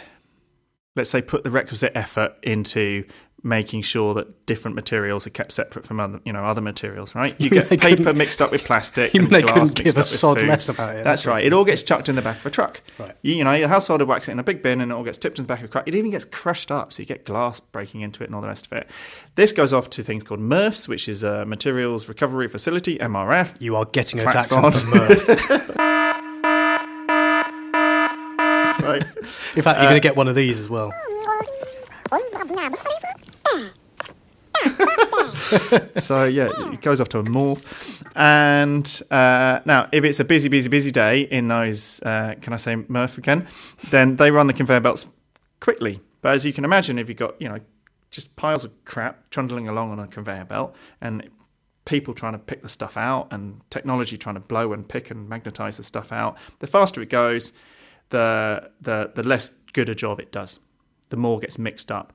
let's 0.96 1.10
say, 1.10 1.22
put 1.22 1.44
the 1.44 1.52
requisite 1.52 1.92
effort 1.96 2.36
into 2.44 3.06
making 3.46 3.82
sure 3.82 4.14
that 4.14 4.46
different 4.46 4.74
materials 4.74 5.28
are 5.28 5.30
kept 5.30 5.52
separate 5.52 5.86
from 5.86 6.00
other, 6.00 6.20
you 6.26 6.32
know, 6.32 6.46
other 6.46 6.62
materials. 6.62 7.14
Right? 7.14 7.36
You 7.44 7.50
get 7.50 7.70
paper 7.80 8.14
mixed 8.14 8.42
up 8.42 8.52
with 8.52 8.64
plastic. 8.64 9.14
You 9.14 9.22
and 9.22 9.30
mean 9.32 9.42
they 9.42 9.42
glass 9.42 9.74
couldn't 9.74 9.86
mixed 9.86 9.86
give 9.86 9.96
a 9.98 10.00
up 10.00 10.04
with 10.04 10.08
sod 10.08 10.40
food. 10.40 10.48
less 10.48 10.70
about 10.70 10.92
it, 10.92 11.04
That's 11.04 11.24
that's 11.24 11.26
right. 11.26 11.44
It 11.46 11.52
all 11.54 11.66
gets 11.66 11.84
chucked 11.84 12.08
in 12.10 12.16
the 12.16 12.22
back 12.22 12.38
of 12.40 12.46
a 12.46 12.50
truck. 12.50 12.82
Right. 12.98 13.16
You, 13.22 13.36
you 13.36 13.44
know, 13.44 13.52
your 13.54 13.68
household 13.68 14.00
would 14.00 14.08
wax 14.08 14.30
it 14.30 14.32
in 14.32 14.40
a 14.40 14.44
big 14.44 14.62
bin 14.62 14.80
and 14.82 14.92
it 14.92 14.96
all 14.96 15.04
gets 15.04 15.18
tipped 15.18 15.40
in 15.40 15.44
the 15.46 15.48
back 15.48 15.60
of 15.60 15.66
a 15.66 15.68
truck. 15.68 15.88
It 15.88 15.94
even 15.96 16.10
gets 16.10 16.26
crushed 16.26 16.72
up, 16.72 16.94
so 16.94 17.02
you 17.02 17.06
get 17.06 17.26
glass 17.26 17.60
breaking 17.60 18.02
into 18.02 18.24
it 18.24 18.28
and 18.28 18.36
all 18.36 18.42
the 18.42 18.48
rest 18.48 18.66
of 18.68 18.74
it. 18.74 18.90
This 19.36 19.52
goes 19.52 19.74
off 19.74 19.90
to 19.92 20.04
things 20.04 20.24
called 20.24 20.40
MRFs, 20.40 20.88
which 20.88 21.10
is 21.10 21.24
a 21.24 21.46
Materials 21.46 22.08
Recovery 22.08 22.48
Facility, 22.48 22.98
MRF. 23.00 23.62
you 23.62 23.76
are 23.76 23.86
getting 23.86 24.20
a 24.20 24.24
Cracks 24.24 24.50
Jackson 24.50 24.66
on. 24.66 24.72
from 24.72 24.90
Murph. 24.90 25.28
That's 28.38 28.82
right. 28.82 29.04
In 29.56 29.62
fact, 29.62 29.80
you're 29.80 29.90
going 29.90 30.02
to 30.02 30.08
uh, 30.08 30.12
get 30.12 30.16
one 30.16 30.28
of 30.28 30.36
these 30.36 30.60
as 30.60 30.70
well. 30.70 30.94
so 36.00 36.26
yeah, 36.26 36.50
it 36.72 36.82
goes 36.82 37.00
off 37.02 37.10
to 37.10 37.20
a 37.20 37.24
morph. 37.24 38.02
And 38.16 39.02
uh, 39.12 39.62
now, 39.66 39.90
if 39.92 40.04
it's 40.04 40.20
a 40.20 40.24
busy, 40.24 40.50
busy, 40.50 40.70
busy 40.70 40.92
day 40.92 41.22
in 41.22 41.48
those, 41.48 42.02
uh, 42.04 42.36
can 42.42 42.54
I 42.54 42.58
say 42.58 42.76
MRF 42.76 43.18
again? 43.18 43.48
Then 43.90 44.16
they 44.18 44.32
run 44.32 44.48
the 44.48 44.54
conveyor 44.54 44.82
belts 44.82 45.08
quickly. 45.60 46.02
But 46.22 46.36
as 46.36 46.46
you 46.46 46.54
can 46.54 46.66
imagine, 46.66 47.00
if 47.00 47.10
you've 47.10 47.18
got 47.18 47.42
you 47.42 47.50
know 47.50 47.60
just 48.12 48.36
piles 48.36 48.64
of 48.64 48.72
crap 48.86 49.30
trundling 49.32 49.68
along 49.68 49.92
on 49.92 50.00
a 50.00 50.08
conveyor 50.08 50.46
belt 50.46 50.76
and 51.02 51.28
people 51.86 52.14
trying 52.14 52.34
to 52.34 52.40
pick 52.40 52.62
the 52.62 52.70
stuff 52.70 52.96
out 52.96 53.28
and 53.32 53.60
technology 53.70 54.18
trying 54.18 54.36
to 54.36 54.42
blow 54.42 54.72
and 54.72 54.88
pick 54.88 55.12
and 55.12 55.28
magnetize 55.28 55.78
the 55.78 55.84
stuff 55.84 56.12
out, 56.12 56.38
the 56.60 56.68
faster 56.68 57.02
it 57.02 57.10
goes, 57.10 57.54
the 58.10 58.70
the 58.82 59.12
the 59.16 59.24
less 59.24 59.50
good 59.74 59.90
a 59.90 59.96
job 59.96 60.20
it 60.20 60.32
does. 60.32 60.60
The 61.10 61.18
more 61.18 61.40
gets 61.40 61.58
mixed 61.58 61.92
up. 61.92 62.14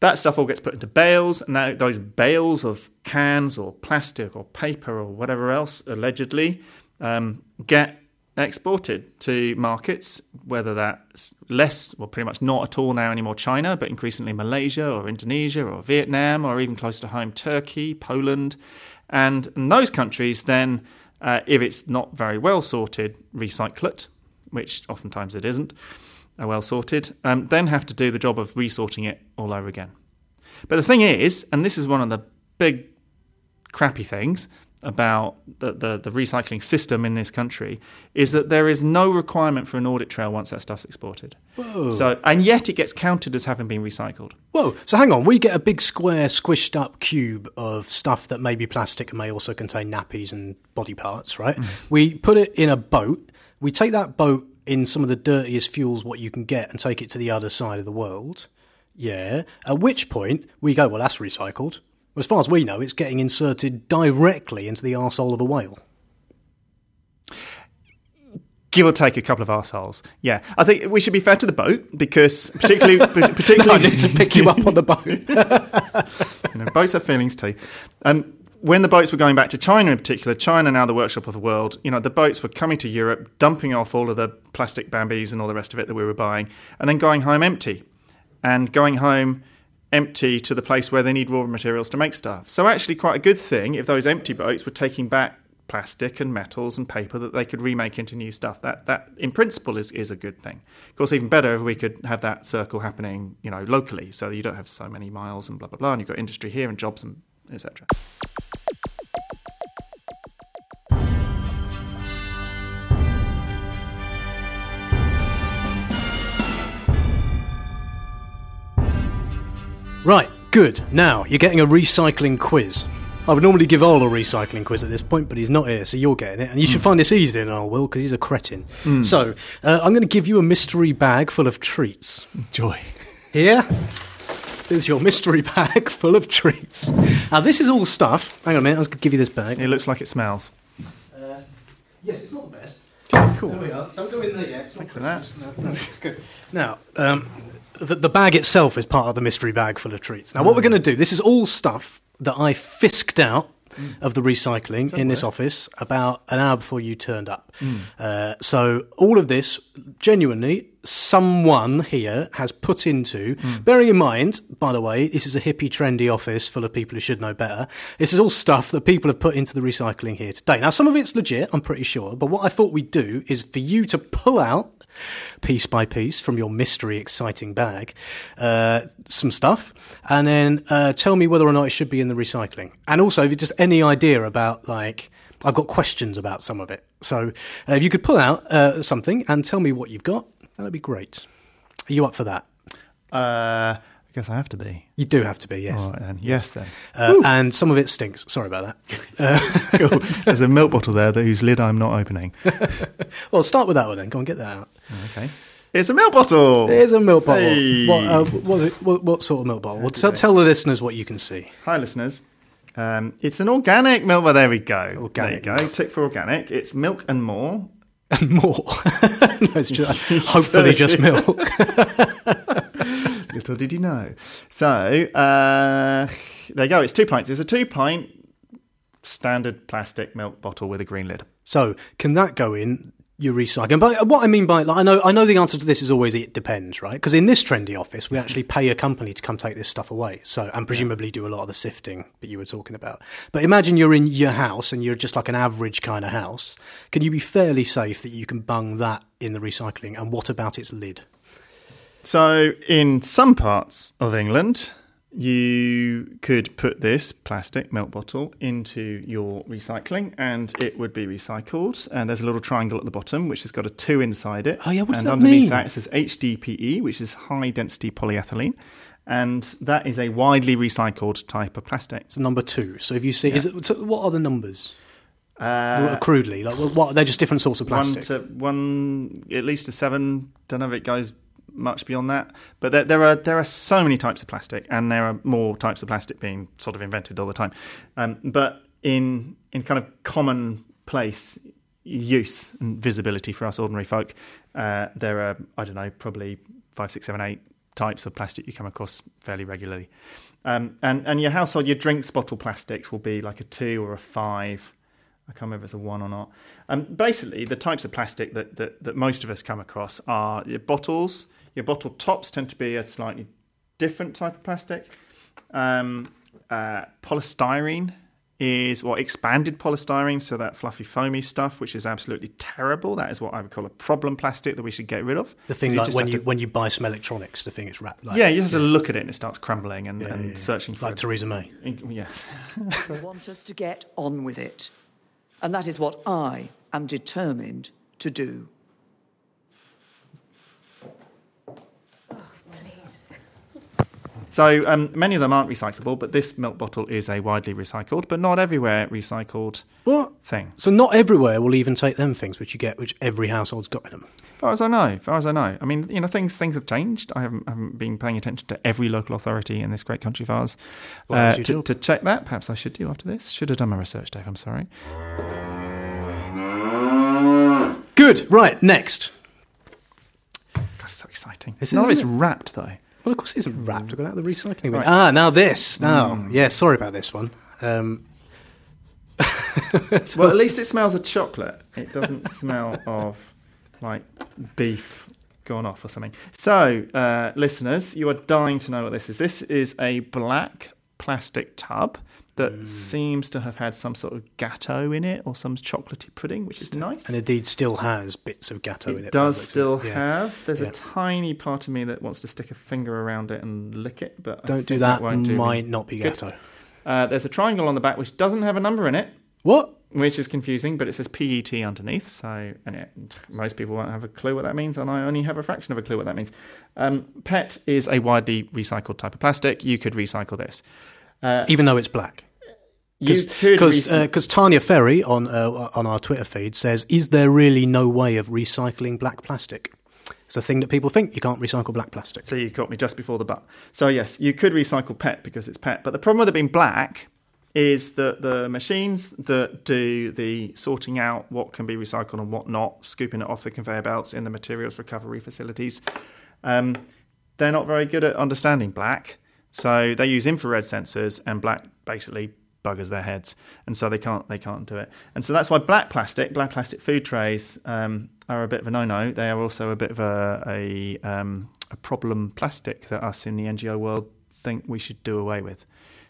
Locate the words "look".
328.60-328.88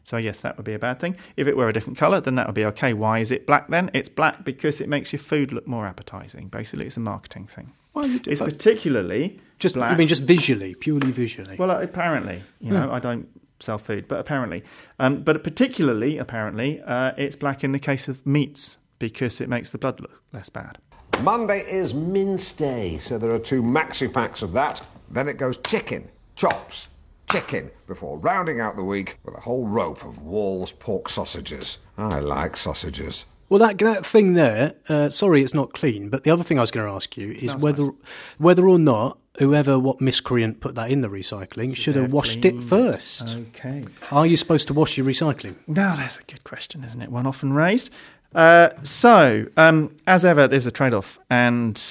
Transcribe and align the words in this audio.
So 0.05 0.17
yes, 0.17 0.41
that 0.41 0.57
would 0.57 0.65
be 0.65 0.73
a 0.73 0.79
bad 0.79 1.01
thing. 1.01 1.17
If 1.37 1.47
it 1.47 1.57
were 1.57 1.69
a 1.69 1.73
different 1.73 1.99
colour, 1.99 2.19
then 2.21 2.35
that 2.37 2.47
would 2.47 2.55
be 2.55 2.65
okay. 2.67 2.95
Why 2.95 3.19
is 3.19 3.31
it 3.31 3.47
black 3.47 3.69
then? 3.69 3.91
It's 3.93 4.09
black 4.09 4.43
because 4.43 4.81
it 4.81 4.89
makes 4.89 5.13
your 5.13 5.21
food 5.21 5.53
look 5.53 5.67
more 5.67 5.87
appetising. 5.87 6.49
Basically, 6.49 6.87
it's 6.87 6.97
a 6.97 7.01
marketing 7.01 7.47
thing. 7.47 7.73
Well, 7.93 8.07
you 8.07 8.19
do- 8.19 8.31
it's 8.31 8.41
particularly 8.41 9.39
Just 9.59 9.75
black. 9.75 9.93
I 9.93 9.97
mean, 9.97 10.09
just 10.09 10.23
visually, 10.23 10.75
purely 10.75 11.11
visually. 11.11 11.57
Well, 11.57 11.71
apparently, 11.71 12.43
you 12.61 12.73
know, 12.73 12.91
I 12.91 13.01
don't 13.01 13.29
sell 13.61 13.79
food, 13.79 14.09
but 14.09 14.18
apparently, 14.18 14.62
um, 14.99 15.23
but 15.23 15.42
particularly, 15.42 16.18
apparently, 16.18 16.81
uh, 16.83 17.12
it's 17.16 17.37
black 17.37 17.64
in 17.64 17.73
the 17.73 17.79
case 17.79 18.09
of 18.09 18.25
meats 18.27 18.79
because 18.99 19.40
it 19.40 19.49
makes 19.49 19.71
the 19.71 19.79
blood 19.79 20.01
look 20.01 20.23
less 20.33 20.49
bad. 20.49 20.79
Monday 21.23 21.61
is 21.68 21.94
mince 21.94 22.53
day, 22.53 22.99
so 22.99 23.18
there 23.18 23.33
are 23.33 23.38
two 23.38 23.62
maxi 23.62 24.12
packs 24.12 24.42
of 24.42 24.53
that. 24.53 24.81
Then 25.11 25.29
it 25.29 25.37
goes 25.37 25.59
chicken, 25.59 26.09
chops, 26.37 26.88
chicken, 27.31 27.71
before 27.87 28.18
rounding 28.18 28.61
out 28.61 28.77
the 28.77 28.85
week 28.85 29.18
with 29.25 29.35
a 29.37 29.40
whole 29.40 29.66
rope 29.66 30.05
of 30.05 30.23
Wall's 30.23 30.73
pork 30.73 31.09
sausages. 31.09 31.79
I 31.97 32.21
like 32.21 32.57
sausages. 32.57 33.25
Well, 33.49 33.59
that 33.61 33.79
that 33.79 34.05
thing 34.05 34.35
there. 34.35 34.75
Uh, 34.88 35.09
sorry, 35.09 35.42
it's 35.42 35.55
not 35.55 35.73
clean. 35.73 36.11
But 36.11 36.25
the 36.25 36.31
other 36.31 36.44
thing 36.44 36.59
I 36.59 36.61
was 36.61 36.71
going 36.71 36.87
to 36.87 36.92
ask 36.92 37.16
you 37.16 37.31
is 37.31 37.57
whether 37.57 37.90
whether 38.37 38.68
or 38.68 38.79
not 38.79 39.18
whoever 39.38 39.79
what 39.79 40.01
miscreant 40.01 40.61
put 40.61 40.74
that 40.74 40.90
in 40.90 41.01
the 41.01 41.09
recycling 41.09 41.74
should 41.74 41.94
have 41.94 42.05
have 42.05 42.12
washed 42.12 42.44
it 42.44 42.51
cleaned 42.51 42.62
it. 42.62 42.66
first. 42.66 43.37
Okay. 43.37 43.85
Are 44.11 44.27
you 44.27 44.37
supposed 44.37 44.66
to 44.68 44.74
wash 44.74 44.96
your 44.96 45.07
recycling? 45.07 45.57
Now, 45.66 45.96
that's 45.96 46.18
a 46.18 46.24
good 46.24 46.44
question, 46.44 46.85
isn't 46.85 47.01
it? 47.01 47.11
One 47.11 47.27
often 47.27 47.53
raised. 47.53 47.90
Uh, 48.35 48.70
so, 48.83 49.46
um, 49.57 49.96
as 50.07 50.24
ever, 50.24 50.46
there's 50.48 50.66
a 50.66 50.70
trade 50.70 50.92
off. 50.94 51.18
And 51.31 51.83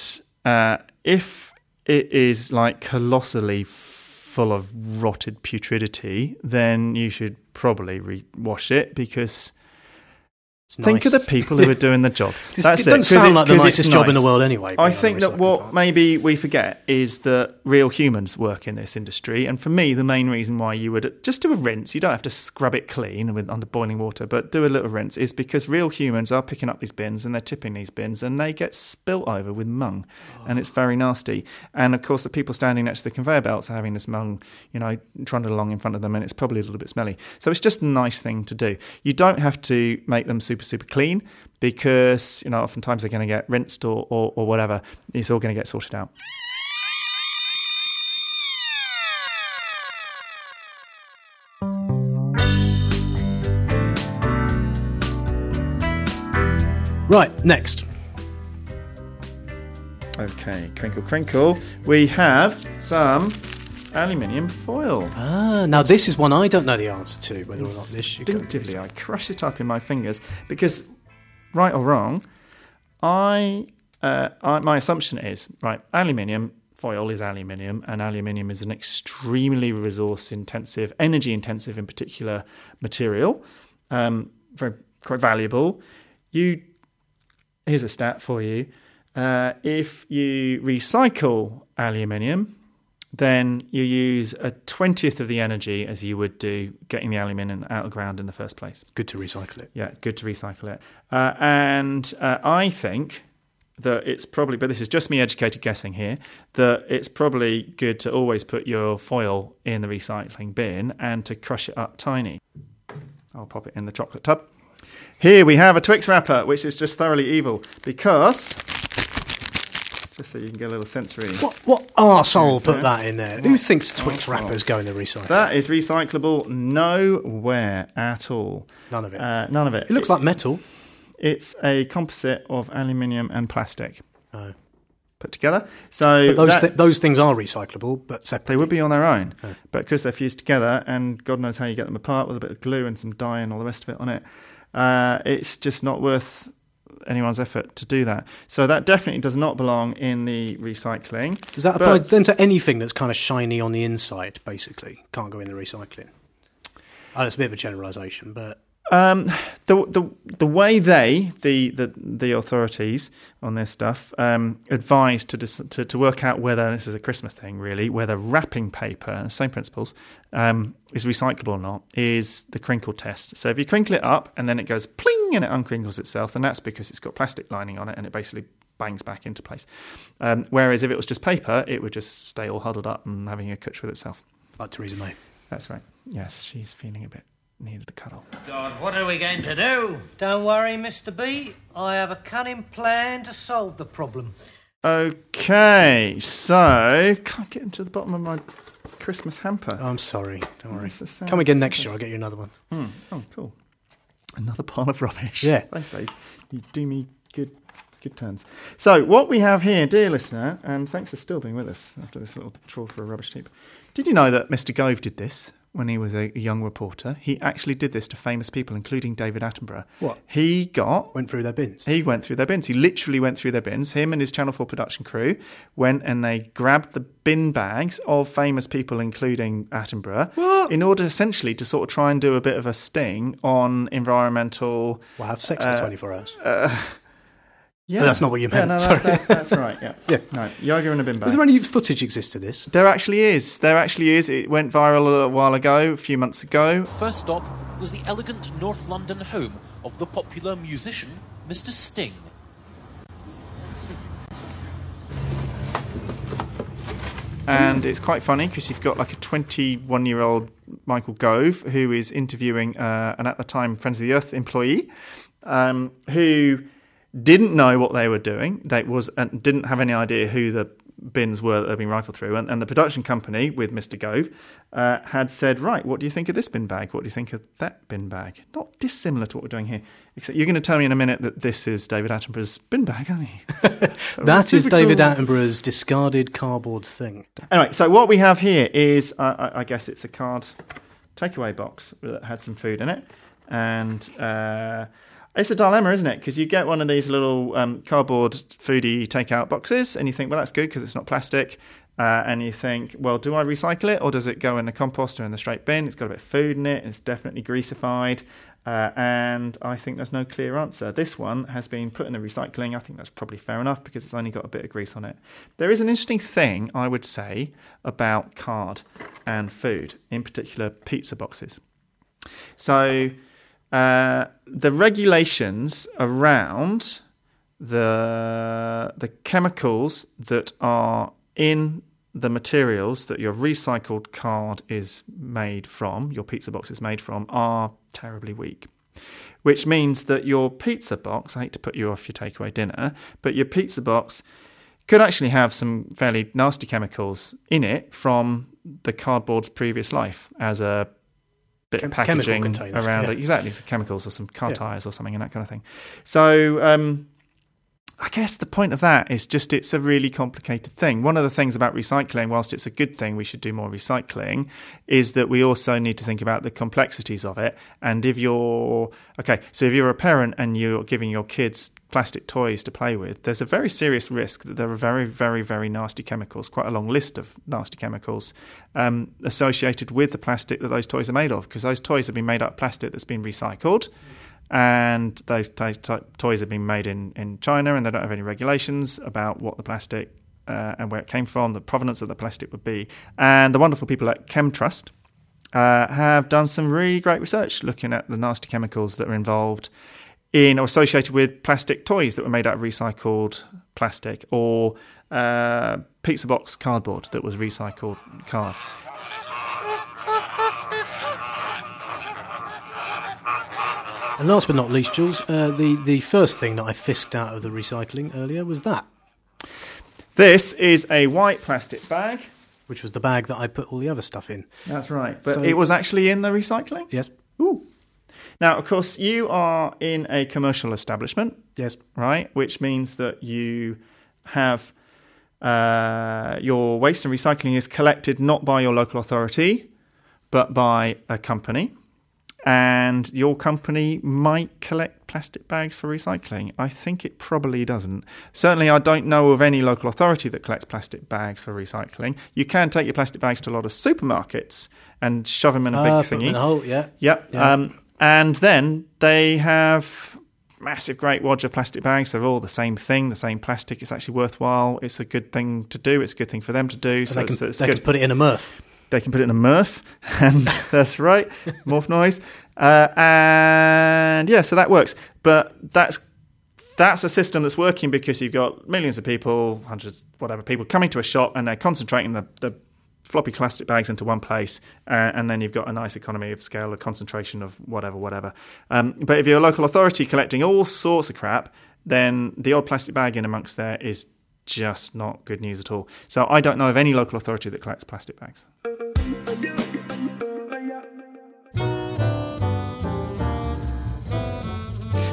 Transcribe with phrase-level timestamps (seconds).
[0.44, 1.52] uh, if
[1.84, 8.94] it is like colossally full of rotted putridity, then you should probably re- wash it
[8.94, 9.52] because
[10.68, 12.34] It's think of the people who are doing the job.
[12.54, 14.42] This- That's it doesn't 'cause sound like the 'cause it's nicest job in the world
[14.42, 18.74] anyway, I think that what recycling maybe we forget is that real humans work in
[18.74, 21.94] this industry, and for me, the main reason why you would just do a rinse,
[21.94, 24.90] you don't have to scrub it clean with under boiling water, but do a little
[24.90, 28.22] rinse, is because real humans are picking up these bins and they're tipping these bins,
[28.22, 30.04] and they get spilt over with mung,
[30.46, 31.46] and it's very nasty.
[31.72, 34.42] And of course, the people standing next to the conveyor belts are having this mung,
[34.74, 37.16] you know, trundle along in front of them, and it's probably a little bit smelly.
[37.38, 38.76] So it's just a nice thing to do.
[39.02, 41.22] You don't have to make them super super super clean
[41.60, 44.80] because you know oftentimes they're going to get rinsed or, or, or whatever.
[45.14, 46.10] It's all going to get sorted out.
[57.08, 57.86] Right, next.
[60.18, 61.58] Okay, crinkle crinkle.
[61.86, 63.30] We have some
[63.94, 65.08] aluminium foil.
[65.14, 68.18] Ah, now this is one I don't know the answer to, whether or not this
[68.18, 70.86] Instinctively, I crush it up in my fingers because,
[71.54, 72.24] right or wrong,
[73.02, 73.66] I,
[74.02, 75.80] uh, I my assumption is right.
[75.92, 82.44] Aluminium foil is aluminium, and aluminium is an extremely resource intensive, energy intensive in particular
[82.80, 83.42] material.
[83.90, 84.74] Um, very
[85.04, 85.80] quite valuable.
[86.30, 86.62] You
[87.66, 88.66] here's a stat for you.
[89.14, 92.54] Uh, if you recycle aluminium,
[93.12, 97.66] then you use a twentieth of the energy as you would do getting the aluminium
[97.70, 98.84] out of the ground in the first place.
[98.94, 99.70] Good to recycle it.
[99.72, 100.80] Yeah, good to recycle it.
[101.10, 103.22] Uh, and uh, I think
[103.78, 106.18] that it's probably, but this is just me educated guessing here,
[106.54, 111.34] that it's probably good to always put your foil in the recycling bin and to
[111.34, 112.40] crush it up tiny.
[113.34, 114.42] I'll pop it in the chocolate tub.
[115.20, 118.52] Here we have a Twix wrapper, which is just thoroughly evil because,
[120.18, 121.28] just so you can get a little sensory.
[121.38, 123.40] What what arsehole put that in there?
[123.40, 124.28] Who thinks Twix arsehole?
[124.42, 125.28] wrappers go in the recycle?
[125.28, 128.66] That is recyclable nowhere at all.
[128.90, 129.20] None of it.
[129.20, 129.84] Uh, none of it.
[129.88, 130.60] it looks like metal.
[131.18, 134.00] It's a composite of aluminium and plastic
[134.34, 134.52] Oh.
[135.18, 135.66] put together.
[135.90, 138.52] So But those that- thi- those things are recyclable, but separately.
[138.52, 139.34] they would be on their own,
[139.72, 142.40] but because they're fused together, and God knows how you get them apart with a
[142.40, 144.22] bit of glue and some dye and all the rest of it on it,
[144.74, 146.48] uh, it's just not worth
[147.06, 148.26] anyone's effort to do that.
[148.48, 151.40] So that definitely does not belong in the recycling.
[151.52, 154.40] Does that apply But- then to anything that's kind of shiny on the inside?
[154.44, 156.08] Basically, can't go in the recycling.
[157.16, 159.30] Oh, it's a bit of a generalisation, but Um,
[159.66, 163.10] the the the way they the the, the authorities
[163.42, 166.98] on this stuff um, advise to, dis- to to work out whether this is a
[166.98, 169.92] Christmas thing really whether wrapping paper same principles
[170.32, 173.36] um, is recyclable or not is the crinkle test.
[173.36, 176.32] So if you crinkle it up and then it goes pling and it uncrinkles itself,
[176.32, 178.44] then that's because it's got plastic lining on it and it basically
[178.78, 179.66] bangs back into place.
[180.20, 183.28] Um, whereas if it was just paper, it would just stay all huddled up and
[183.28, 184.22] having a cwtch with itself.
[184.58, 185.14] like Theresa May.
[185.50, 185.82] That's right.
[186.06, 187.24] Yes, she's feeling a bit
[187.60, 188.24] needed a cuddle.
[188.46, 190.00] God, what are we going to do?
[190.16, 191.14] Don't worry, Mr.
[191.14, 191.54] B.
[191.74, 194.34] I have a cunning plan to solve the problem.
[194.84, 198.38] Okay, so can't get into the bottom of my
[199.00, 199.76] Christmas hamper.
[199.80, 200.40] I'm sorry.
[200.62, 200.84] Don't worry.
[200.84, 201.28] This is sad.
[201.28, 201.92] Come again next year.
[201.92, 202.50] I'll get you another one.
[202.70, 202.86] Hmm.
[203.10, 203.52] Oh, cool.
[204.36, 205.42] Another pile of rubbish.
[205.42, 205.62] Yeah.
[205.72, 206.08] Thanks, Dave.
[206.52, 207.50] You do me good,
[208.02, 208.46] good turns.
[208.76, 212.18] So, what we have here, dear listener, and thanks for still being with us after
[212.20, 213.48] this little trawl for a rubbish heap.
[213.94, 214.72] Did you know that Mr.
[214.72, 217.16] Gove did this when he was a young reporter?
[217.20, 219.84] He actually did this to famous people, including David Attenborough.
[220.00, 220.18] What?
[220.26, 221.86] He got Went through their bins.
[221.86, 222.66] he went through their bins.
[222.66, 223.92] He literally went through their bins.
[223.92, 225.36] Him and his Channel 4 production crew
[225.76, 231.54] went and they grabbed the bin bags of famous people, including Attenborough, in order essentially
[231.54, 235.00] to sort of try and do a bit of a sting on environmental.
[235.18, 236.36] Well, have sex Uh, for 24 hours.
[237.90, 238.68] Yeah, But that's not what you Yeah, meant.
[238.68, 238.98] no, Sorry.
[238.98, 239.78] that, that's, that's right.
[239.80, 240.18] Yeah, Yeah.
[240.32, 241.28] No, yoga in a bin bag.
[241.28, 242.66] Is there any footage exist of this?
[242.66, 243.56] There actually is.
[243.58, 244.28] There actually is.
[244.28, 246.84] It went viral a while ago, a few months ago.
[246.84, 247.42] First stop
[247.80, 249.54] was the elegant North London home
[249.86, 251.08] of the popular musician
[251.48, 251.68] Mr.
[251.70, 252.12] Sting.
[257.46, 260.50] and it's quite funny because you've got like a 21 year old
[260.86, 264.90] Michael Gove who is interviewing uh, an at the time Friends of the Earth employee
[265.44, 266.62] um, who
[267.22, 268.60] didn't know what they were doing.
[268.64, 270.70] They was and didn't have any idea who the
[271.12, 272.36] bins were that had been rifled through.
[272.36, 273.98] And, and the production company with Mr.
[273.98, 274.28] Gove
[274.72, 276.92] uh, had said, right, what do you think of this bin bag?
[276.92, 278.44] What do you think of that bin bag?
[278.54, 279.82] Not dissimilar to what we're doing here.
[280.16, 282.84] Except you're going to tell me in a minute that this is David Attenborough's bin
[282.84, 283.88] bag, aren't you?
[284.24, 285.06] That is David cool.
[285.06, 287.26] Attenborough's discarded cardboard thing.
[287.50, 290.46] Anyway, so what we have here is, uh, I, I guess it's a card
[291.16, 293.04] takeaway box that had some food in it,
[293.48, 294.86] and uh,
[295.36, 296.18] it's a dilemma, isn't it?
[296.18, 300.30] Because you get one of these little um, cardboard foodie takeout boxes, and you think,
[300.30, 301.58] well, that's good because it's not plastic.
[301.98, 304.72] Uh, and you think, well, do I recycle it or does it go in the
[304.72, 305.86] compost or in the straight bin?
[305.86, 306.84] It's got a bit of food in it.
[306.84, 308.22] It's definitely greasified.
[308.64, 310.92] Uh, and I think there's no clear answer.
[310.92, 312.76] This one has been put in the recycling.
[312.76, 315.04] I think that's probably fair enough because it's only got a bit of grease on
[315.04, 315.16] it.
[315.56, 317.50] There is an interesting thing, I would say,
[317.84, 318.82] about card
[319.26, 321.60] and food, in particular pizza boxes.
[322.54, 323.10] So
[323.72, 327.00] uh, the regulations around
[327.60, 331.82] the the chemicals that are in
[332.14, 337.26] the materials that your recycled card is made from, your pizza box is made from,
[337.28, 338.66] are terribly weak.
[339.42, 342.94] Which means that your pizza box, I hate to put you off your takeaway dinner,
[343.22, 344.22] but your pizza box
[344.88, 348.48] could actually have some fairly nasty chemicals in it from
[348.82, 350.88] the cardboard's previous life as a
[351.70, 353.10] bit Chem- of packaging around yeah.
[353.10, 353.18] it.
[353.18, 354.54] Exactly, some chemicals or some car Yeah.
[354.56, 355.62] tires or something and that kind of thing.
[356.04, 357.08] So um,
[358.00, 361.02] I guess the point of that is just it's a really complicated thing.
[361.02, 363.68] One of the things about recycling, whilst it's a good thing, we should do more
[363.68, 364.48] recycling,
[364.86, 367.58] is that we also need to think about the complexities of it.
[367.82, 372.28] And if you're okay, so if you're a parent and you're giving your kids plastic
[372.28, 375.68] toys to play with, there's a very serious risk that there are very, very, very
[375.68, 378.32] nasty chemicals, quite a long list of nasty chemicals
[378.76, 382.14] um, associated with the plastic that those toys are made of, because those toys have
[382.14, 383.88] been made out of plastic that's been recycled.
[384.50, 388.12] And those ty- ty- toys have been made in, in China, and they don't have
[388.12, 390.10] any regulations about what the plastic
[390.46, 392.88] uh, and where it came from, the provenance of the plastic would be.
[393.18, 394.88] And the wonderful people at ChemTrust
[395.52, 399.68] uh, have done some really great research looking at the nasty chemicals that are involved
[400.32, 404.74] in or associated with plastic toys that were made out of recycled plastic or
[405.10, 408.54] uh, pizza box cardboard that was recycled card.
[414.18, 417.34] And last but not least, Jules, uh, the the first thing that I fisked out
[417.34, 418.84] of the recycling earlier was that,
[420.16, 422.20] This is a white plastic bag.
[422.66, 424.44] which was the bag that I put all the other stuff in.
[424.66, 425.16] That's right.
[425.22, 426.86] But So- it was actually in the recycling?
[426.90, 427.08] Yes.
[427.40, 427.62] Ooh.
[428.42, 431.34] Now, of course, you are in a commercial establishment.
[431.56, 431.78] Yes.
[431.96, 432.28] Right?
[432.34, 433.76] Which means that you
[434.24, 434.74] have
[435.40, 439.70] uh, your waste and recycling is collected not by your local authority,
[440.30, 441.72] but by a company.
[442.46, 446.52] And your company might collect plastic bags for recycling.
[446.58, 448.04] I think it probably doesn't.
[448.32, 452.16] Certainly, I don't know of any local authority that collects plastic bags for recycling.
[452.34, 454.68] You can take your plastic bags to a lot of supermarkets
[455.02, 456.28] and shove them in a big Ah, thingy.
[456.28, 456.86] in a hole, yeah.
[457.00, 457.30] Yep.
[457.32, 457.52] Yeah.
[457.52, 460.16] Um, and then they have
[460.60, 462.12] massive, great wad of plastic bags.
[462.12, 463.82] They're all the same thing, the same plastic.
[463.82, 464.78] It's actually worthwhile.
[464.82, 466.00] It's a good thing to do.
[466.02, 467.04] It's a good thing for them to do.
[467.04, 468.62] So they can, they can put it in a Murph.
[468.90, 469.82] They can put it in a Murph,
[470.20, 471.28] and that's right,
[471.66, 472.20] morph noise.
[472.56, 474.94] Uh, and yeah, so that works.
[475.22, 475.98] But that's
[476.76, 480.88] that's a system that's working because you've got millions of people, hundreds, whatever people coming
[480.90, 482.54] to a shop, and they're concentrating the, the
[483.02, 486.40] floppy plastic bags into one place, uh, and then you've got a nice economy of
[486.40, 488.32] scale, a concentration of whatever, whatever.
[488.70, 491.52] Um, but if you're a local authority collecting all sorts of crap,
[491.84, 494.06] then the odd plastic bag in amongst there is
[494.48, 495.88] just not good news at all.
[496.08, 498.46] So I don't know of any local authority that collects plastic bags.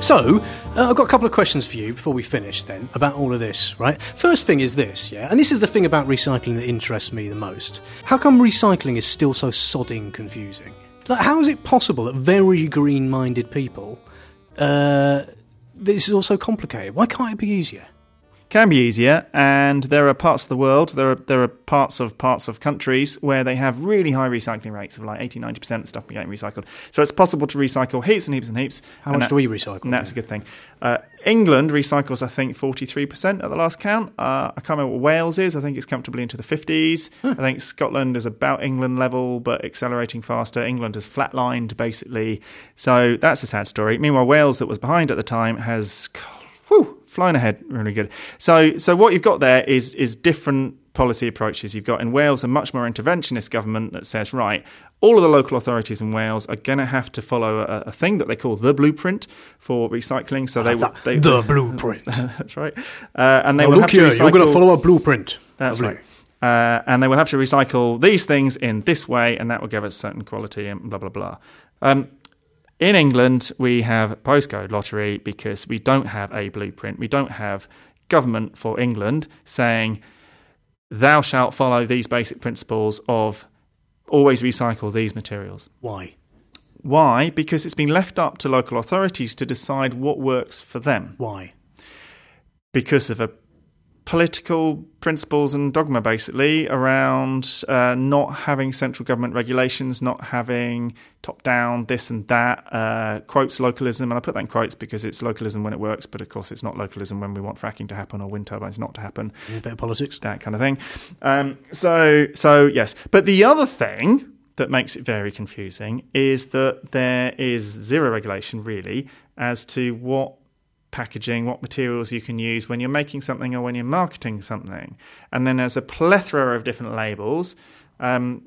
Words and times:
So, 0.02 0.40
uh, 0.78 0.90
I've 0.90 0.96
got 0.96 1.06
a 1.06 1.08
couple 1.08 1.26
of 1.26 1.32
questions 1.32 1.66
for 1.66 1.78
you 1.78 1.94
before 1.94 2.14
we 2.14 2.22
finish 2.22 2.64
then 2.64 2.88
about 2.94 3.16
all 3.16 3.34
of 3.34 3.40
this, 3.40 3.80
right? 3.80 4.00
First 4.16 4.44
thing 4.44 4.60
is 4.60 4.76
this, 4.76 5.12
yeah, 5.12 5.28
and 5.32 5.40
this 5.40 5.52
is 5.52 5.62
the 5.62 5.68
thing 5.68 5.84
about 5.84 6.08
recycling 6.08 6.56
that 6.58 6.70
interests 6.70 7.12
me 7.12 7.28
the 7.28 7.34
most. 7.34 7.82
How 8.04 8.16
come 8.16 8.40
recycling 8.40 8.98
is 8.98 9.06
still 9.06 9.34
so 9.34 9.48
sodding 9.50 10.14
confusing? 10.14 10.76
Like, 11.08 11.22
how 11.22 11.40
is 11.40 11.48
it 11.48 11.64
possible 11.64 12.04
that 12.04 12.16
very 12.16 12.68
green 12.68 13.10
minded 13.10 13.50
people, 13.50 13.98
uh, 14.60 15.24
this 15.74 16.08
is 16.08 16.14
all 16.14 16.22
so 16.22 16.38
complicated? 16.38 16.94
Why 16.94 17.08
can't 17.08 17.34
it 17.34 17.40
be 17.40 17.50
easier? 17.50 17.88
Can 18.56 18.70
be 18.70 18.78
easier 18.78 19.26
and 19.34 19.84
there 19.84 20.08
are 20.08 20.14
parts 20.14 20.44
of 20.44 20.48
the 20.48 20.56
world 20.56 20.96
there 20.96 21.12
are 21.12 21.16
there 21.16 21.44
are 21.44 21.48
parts 21.50 22.00
of 22.00 22.18
parts 22.18 22.48
of 22.48 22.62
countries 22.62 23.22
where 23.22 23.44
they 23.44 23.58
have 23.58 23.84
really 23.84 24.12
high 24.12 24.30
recycling 24.30 24.72
rates 24.72 24.98
of 24.98 25.04
like 25.04 25.20
80 25.20 25.42
90% 25.42 25.82
of 25.82 25.90
stuff 25.90 26.08
getting 26.08 26.30
recycled. 26.30 26.64
So 26.92 27.02
it's 27.02 27.12
possible 27.12 27.48
to 27.48 27.58
recycle 27.58 28.02
heaps 28.02 28.28
and 28.28 28.34
heaps 28.34 28.48
and 28.48 28.58
heaps. 28.58 28.82
How 29.02 29.12
and 29.12 29.20
much 29.20 29.28
do 29.30 29.36
we 29.36 29.48
recycle? 29.48 29.84
and 29.84 29.94
that's 29.94 30.12
a 30.12 30.14
good 30.14 30.30
thing. 30.30 30.46
Uh, 30.82 31.00
England 31.26 31.72
recycles 31.72 32.24
I 32.24 32.28
think 32.28 32.58
43% 32.58 33.44
at 33.44 33.50
the 33.50 33.56
last 33.58 33.82
count. 33.82 34.14
Uh, 34.18 34.52
I 34.56 34.62
can't 34.62 34.80
remember 34.80 34.94
what 34.94 35.02
Wales 35.02 35.38
is. 35.38 35.58
I 35.58 35.60
think 35.60 35.76
it's 35.76 35.86
comfortably 35.86 36.24
into 36.24 36.38
the 36.38 36.44
50s 36.44 37.10
I 37.24 37.34
think 37.34 37.62
Scotland 37.62 38.16
is 38.16 38.26
about 38.26 38.64
England 38.64 38.98
level 38.98 39.42
but 39.42 39.66
accelerating 39.66 40.22
faster. 40.22 40.64
England 40.66 40.96
has 40.96 41.06
flatlined 41.06 41.76
basically. 41.76 42.42
So 42.78 43.18
that's 43.18 43.44
a 43.44 43.48
sad 43.48 43.68
story. 43.68 43.98
Meanwhile 43.98 44.28
Wales 44.28 44.60
that 44.60 44.68
was 44.68 44.78
behind 44.78 45.12
at 45.12 45.18
the 45.18 45.24
time 45.24 45.58
has 45.58 46.08
whew, 46.84 47.02
flying 47.06 47.36
ahead, 47.36 47.64
really 47.70 47.94
good. 47.94 48.10
So, 48.38 48.78
so 48.78 48.96
what 48.96 49.14
you've 49.14 49.22
got 49.22 49.40
there 49.40 49.64
is 49.64 49.94
is 49.94 50.16
different 50.16 50.76
policy 50.94 51.28
approaches. 51.28 51.76
You've 51.76 51.84
got 51.84 52.00
in 52.02 52.12
Wales 52.12 52.44
a 52.44 52.48
much 52.48 52.74
more 52.74 52.88
interventionist 52.90 53.50
government 53.50 53.92
that 53.94 54.08
says, 54.08 54.34
right, 54.34 54.64
all 55.02 55.18
of 55.18 55.24
the 55.24 55.28
local 55.30 55.58
authorities 55.58 56.00
in 56.00 56.12
Wales 56.14 56.46
are 56.48 56.56
going 56.56 56.80
to 56.80 56.86
have 56.86 57.12
to 57.12 57.22
follow 57.22 57.60
a, 57.60 57.82
a 57.88 57.92
thing 57.92 58.18
that 58.20 58.28
they 58.30 58.36
call 58.38 58.56
the 58.56 58.74
blueprint 58.74 59.28
for 59.60 59.90
recycling. 59.90 60.50
So 60.50 60.64
they, 60.64 60.76
that. 60.76 60.96
they 61.04 61.20
The 61.20 61.42
blueprint. 61.48 62.06
that's 62.06 62.56
right, 62.56 62.74
uh, 63.16 63.42
and 63.46 63.60
they 63.60 63.64
Now 63.66 63.70
will 63.72 63.76
look 63.78 63.82
have 63.82 63.90
to 63.92 63.96
here, 63.98 64.08
you're 64.14 64.32
going 64.32 64.44
recycle- 64.44 64.48
to 64.48 64.54
follow 64.54 64.72
a 64.74 64.78
blueprint. 64.78 65.38
that's 65.58 65.80
right. 65.82 66.00
Uh, 66.42 66.82
and 66.86 67.02
they 67.02 67.08
will 67.08 67.18
have 67.18 67.30
to 67.30 67.38
recycle 67.38 68.00
these 68.00 68.26
things 68.26 68.56
in 68.56 68.82
this 68.82 69.08
way, 69.08 69.36
and 69.38 69.50
that 69.50 69.62
will 69.62 69.68
give 69.68 69.84
us 69.84 69.96
certain 69.96 70.24
quality 70.24 70.68
and 70.68 70.90
blah, 70.90 71.00
blah, 71.00 71.10
blah. 71.10 71.38
Um, 71.82 72.08
in 72.80 72.96
England, 72.96 73.52
we 73.58 73.82
have 73.84 74.22
postcode 74.24 74.72
lottery 74.72 75.18
because 75.20 75.68
we 75.68 75.80
don't 75.80 76.08
have 76.08 76.34
a 76.34 76.50
blueprint. 76.50 77.00
We 77.00 77.08
don't 77.08 77.32
have 77.32 77.68
government 78.10 78.58
for 78.58 78.80
England 78.80 79.28
saying, 79.44 80.02
thou 80.92 81.22
shalt 81.22 81.54
follow 81.54 81.86
these 81.86 82.08
basic 82.08 82.42
principles 82.42 83.00
of 83.08 83.48
always 84.10 84.42
recycle 84.42 84.92
these 84.92 85.16
materials. 85.16 85.70
Why? 85.80 86.16
Why? 86.82 87.32
Because 87.32 87.66
it's 87.66 87.74
been 87.76 87.90
left 87.90 88.20
up 88.20 88.38
to 88.40 88.50
local 88.50 88.78
authorities 88.78 89.34
to 89.36 89.46
decide 89.46 89.96
what 89.96 90.20
works 90.20 90.62
for 90.62 90.80
them 90.80 91.16
Why? 91.18 91.54
because 92.74 93.10
of 93.10 93.20
a 93.20 93.32
political 94.06 94.86
principles 95.02 95.56
and 95.56 95.74
dogma 95.74 96.00
basically 96.00 96.68
around 96.68 97.64
uh, 97.68 97.96
not 97.98 98.28
having 98.28 98.72
central 98.72 99.04
government 99.04 99.34
regulations, 99.34 100.00
not 100.00 100.26
having 100.26 100.94
top 101.24 101.42
down 101.42 101.86
this 101.86 102.12
and 102.12 102.28
that, 102.28 102.64
uh, 102.72 103.20
quotes 103.22 103.60
localism. 103.60 104.12
And 104.12 104.18
I 104.18 104.22
put 104.22 104.36
that 104.36 104.42
in 104.42 104.48
quotes 104.48 104.76
because 104.76 105.04
it's 105.04 105.24
localism 105.24 105.64
when 105.64 105.74
it 105.74 105.80
works, 105.80 106.06
but 106.06 106.22
of 106.22 106.30
course 106.30 106.52
it's 106.52 106.62
not 106.62 106.78
localism 106.78 107.20
when 107.20 107.34
we 107.34 107.42
want 107.42 107.58
fracking 107.58 107.90
to 107.90 107.96
happen 107.96 108.22
or 108.22 108.30
wind 108.30 108.46
turbines 108.46 108.78
not 108.78 108.94
to 108.94 109.02
happen. 109.02 109.34
A 109.58 109.62
bit 109.62 109.74
of 109.74 109.78
politics. 109.80 110.20
That 110.20 110.40
kind 110.40 110.54
of 110.54 110.62
thing. 110.62 110.78
Um, 111.24 111.58
so, 111.72 112.28
so 112.36 112.68
yes. 112.68 112.94
But 113.10 113.26
the 113.26 113.44
other 113.44 113.66
thing 113.66 114.32
that 114.58 114.70
makes 114.70 114.96
it 114.96 115.04
very 115.04 115.32
confusing 115.32 116.04
is 116.14 116.48
that 116.48 116.92
there 116.92 117.34
is 117.38 117.64
zero 117.64 118.10
regulation 118.12 118.64
really 118.64 119.10
as 119.38 119.66
to 119.66 119.96
what 119.96 120.36
packaging, 120.96 121.46
what 121.46 121.62
materials 121.62 122.14
you 122.14 122.22
can 122.22 122.40
use 122.40 122.70
when 122.70 122.80
you're 122.80 122.88
making 122.88 123.20
something 123.20 123.54
or 123.54 123.62
when 123.62 123.76
you're 123.76 123.84
marketing 123.84 124.42
something. 124.42 124.98
And 125.34 125.46
then 125.46 125.58
there's 125.58 125.76
a 125.76 125.82
plethora 125.82 126.56
of 126.56 126.64
different 126.64 126.96
labels. 126.96 127.58
Um, 128.00 128.44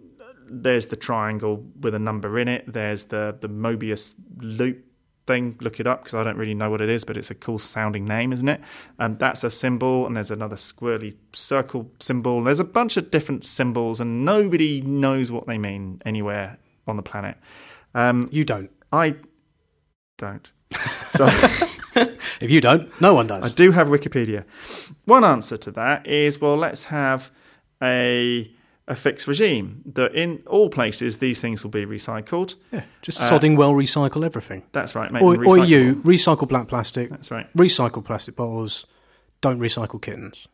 there's 0.48 0.86
the 0.86 0.96
triangle 0.96 1.62
with 1.78 1.94
a 1.94 1.98
number 1.98 2.38
in 2.38 2.48
it. 2.48 2.64
There's 2.66 3.04
the 3.04 3.36
the 3.38 3.50
Mobius 3.50 4.14
loop 4.38 4.82
thing. 5.26 5.58
Look 5.60 5.78
it 5.78 5.86
up 5.86 6.02
because 6.02 6.14
I 6.14 6.22
don't 6.22 6.38
really 6.38 6.54
know 6.54 6.70
what 6.70 6.80
it 6.80 6.88
is, 6.88 7.04
but 7.04 7.18
it's 7.18 7.30
a 7.30 7.34
cool 7.34 7.58
sounding 7.58 8.06
name, 8.06 8.32
isn't 8.32 8.48
it? 8.48 8.62
And 8.98 9.18
that's 9.18 9.44
a 9.44 9.50
symbol. 9.50 10.06
And 10.06 10.16
there's 10.16 10.30
another 10.30 10.56
squirrely 10.56 11.14
circle 11.34 11.92
symbol. 12.00 12.42
There's 12.42 12.60
a 12.60 12.64
bunch 12.64 12.96
of 12.96 13.10
different 13.10 13.44
symbols, 13.44 14.00
and 14.00 14.24
nobody 14.24 14.80
knows 14.80 15.30
what 15.30 15.46
they 15.46 15.58
mean 15.58 16.00
anywhere 16.06 16.56
on 16.86 16.96
the 16.96 17.02
planet. 17.02 17.36
Um, 17.94 18.30
You 18.32 18.46
don't. 18.46 18.70
I 18.90 19.16
don't. 20.16 20.50
So. 21.08 21.28
If 22.40 22.50
you 22.50 22.60
don't, 22.60 22.88
no 23.00 23.14
one 23.14 23.26
does. 23.26 23.44
I 23.44 23.54
do 23.54 23.72
have 23.72 23.88
Wikipedia. 23.88 24.44
One 25.04 25.24
answer 25.24 25.56
to 25.56 25.70
that 25.72 26.06
is 26.06 26.40
well, 26.40 26.56
let's 26.56 26.84
have 26.84 27.30
a 27.82 28.50
a 28.86 28.94
fixed 28.94 29.28
regime 29.28 29.82
that 29.94 30.14
in 30.14 30.42
all 30.46 30.70
places 30.70 31.18
these 31.18 31.40
things 31.42 31.62
will 31.62 31.70
be 31.70 31.84
recycled. 31.84 32.54
Yeah, 32.72 32.84
just 33.02 33.20
Uh, 33.20 33.30
sodding 33.30 33.56
well 33.56 33.74
recycle 33.74 34.24
everything. 34.24 34.62
That's 34.72 34.94
right. 34.94 35.10
Make 35.12 35.22
Or, 35.22 35.36
or 35.46 35.58
you 35.58 35.96
recycle 36.04 36.48
black 36.48 36.68
plastic. 36.68 37.10
That's 37.10 37.30
right. 37.30 37.46
Recycle 37.54 38.02
plastic 38.02 38.34
bottles. 38.36 38.86
Don't 39.42 39.60
recycle 39.60 40.00
kittens. 40.00 40.48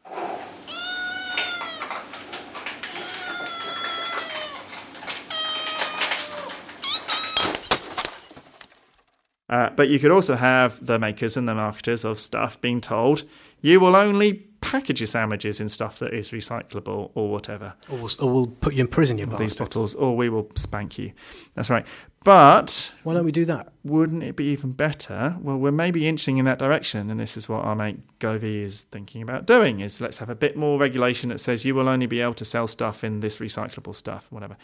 Uh, 9.54 9.70
but 9.70 9.88
you 9.88 10.00
could 10.00 10.10
also 10.10 10.34
have 10.34 10.84
the 10.84 10.98
makers 10.98 11.36
and 11.36 11.48
the 11.48 11.54
marketers 11.54 12.04
of 12.04 12.18
stuff 12.18 12.60
being 12.60 12.80
told 12.80 13.22
you 13.60 13.78
will 13.78 13.94
only 13.94 14.32
package 14.60 14.98
your 14.98 15.06
sandwiches 15.06 15.60
in 15.60 15.68
stuff 15.68 16.00
that 16.00 16.12
is 16.12 16.32
recyclable 16.32 17.12
or 17.14 17.30
whatever. 17.30 17.74
Or 17.88 17.98
we'll, 17.98 18.10
or 18.18 18.32
we'll 18.32 18.46
put 18.48 18.74
you 18.74 18.80
in 18.80 18.88
prison, 18.88 19.16
you 19.16 19.26
These 19.26 19.54
bottles, 19.54 19.94
or 19.94 20.16
we 20.16 20.28
will 20.28 20.50
spank 20.56 20.98
you. 20.98 21.12
That's 21.54 21.70
right. 21.70 21.86
But 22.24 22.90
Why 23.04 23.14
don't 23.14 23.24
we 23.24 23.30
do 23.30 23.44
that? 23.44 23.72
wouldn't 23.84 24.24
it 24.24 24.34
be 24.34 24.46
even 24.46 24.72
better? 24.72 25.36
Well, 25.40 25.58
we're 25.58 25.70
maybe 25.70 26.08
inching 26.08 26.38
in 26.38 26.46
that 26.46 26.58
direction, 26.58 27.08
and 27.08 27.20
this 27.20 27.36
is 27.36 27.48
what 27.48 27.64
our 27.64 27.76
mate 27.76 28.00
Govey 28.18 28.64
is 28.64 28.80
thinking 28.80 29.22
about 29.22 29.46
doing: 29.46 29.78
is 29.78 30.00
let's 30.00 30.18
have 30.18 30.30
a 30.30 30.34
bit 30.34 30.56
more 30.56 30.80
regulation 30.80 31.28
that 31.28 31.38
says 31.38 31.64
you 31.64 31.76
will 31.76 31.88
only 31.88 32.06
be 32.06 32.20
able 32.20 32.34
to 32.34 32.44
sell 32.44 32.66
stuff 32.66 33.04
in 33.04 33.20
this 33.20 33.38
recyclable 33.38 33.94
stuff, 33.94 34.26
whatever. 34.30 34.56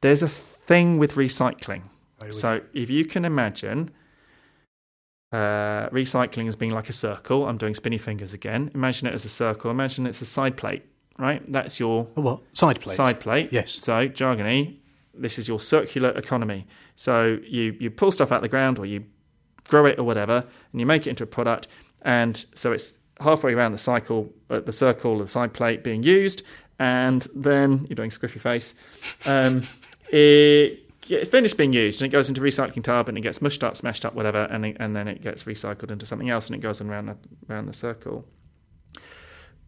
There's 0.00 0.22
a 0.22 0.30
thing 0.30 0.96
with 0.96 1.16
recycling. 1.16 1.82
So 2.30 2.62
if 2.72 2.88
you 2.88 3.04
can 3.04 3.26
imagine 3.26 3.90
uh, 5.34 5.88
recycling 5.90 6.46
as 6.46 6.54
being 6.54 6.70
like 6.70 6.88
a 6.88 6.92
circle, 6.92 7.48
I'm 7.48 7.58
doing 7.58 7.74
spinny 7.74 7.98
fingers 7.98 8.34
again. 8.34 8.70
Imagine 8.72 9.08
it 9.08 9.14
as 9.14 9.24
a 9.24 9.28
circle. 9.28 9.68
Imagine 9.68 10.06
it's 10.06 10.22
a 10.22 10.26
side 10.26 10.56
plate, 10.56 10.84
right? 11.18 11.42
That's 11.50 11.80
your 11.80 12.06
A 12.16 12.20
what? 12.20 12.40
Side 12.52 12.80
plate. 12.80 12.94
Side 12.94 13.18
plate. 13.18 13.48
Yes. 13.50 13.72
So 13.72 14.08
jargony, 14.08 14.76
this 15.12 15.36
is 15.40 15.48
your 15.48 15.58
circular 15.58 16.10
economy. 16.10 16.68
So 16.94 17.40
you 17.44 17.76
you 17.80 17.90
pull 17.90 18.12
stuff 18.12 18.30
out 18.30 18.36
of 18.36 18.42
the 18.42 18.48
ground 18.48 18.78
or 18.78 18.86
you 18.86 19.04
grow 19.68 19.86
it 19.86 19.98
or 19.98 20.04
whatever, 20.04 20.44
and 20.70 20.80
you 20.80 20.86
make 20.86 21.08
it 21.08 21.10
into 21.10 21.24
a 21.24 21.26
product, 21.26 21.66
and 22.02 22.46
so 22.54 22.70
it's 22.70 22.92
halfway 23.20 23.54
around 23.54 23.72
the 23.72 23.78
cycle, 23.78 24.32
uh, 24.50 24.60
the 24.60 24.72
circle 24.72 25.14
of 25.14 25.26
the 25.26 25.28
side 25.28 25.52
plate 25.52 25.82
being 25.82 26.04
used, 26.04 26.42
and 26.78 27.26
then 27.34 27.86
you're 27.88 27.96
doing 27.96 28.10
squiffy 28.10 28.40
face. 28.40 28.76
Um, 29.26 29.62
it 30.12 30.83
finished 31.06 31.56
being 31.56 31.72
used, 31.72 32.00
and 32.00 32.06
it 32.06 32.12
goes 32.12 32.28
into 32.28 32.40
recycling 32.40 32.82
tub, 32.82 33.08
and 33.08 33.16
it 33.18 33.22
gets 33.22 33.40
mushed 33.42 33.62
up, 33.64 33.76
smashed 33.76 34.04
up, 34.04 34.14
whatever, 34.14 34.44
and 34.50 34.66
it- 34.66 34.76
and 34.80 34.94
then 34.96 35.08
it 35.08 35.22
gets 35.22 35.44
recycled 35.44 35.90
into 35.90 36.06
something 36.06 36.30
else, 36.30 36.46
and 36.46 36.56
it 36.56 36.60
goes 36.60 36.80
around 36.80 37.06
the, 37.06 37.16
around 37.48 37.66
the 37.66 37.72
circle. 37.72 38.26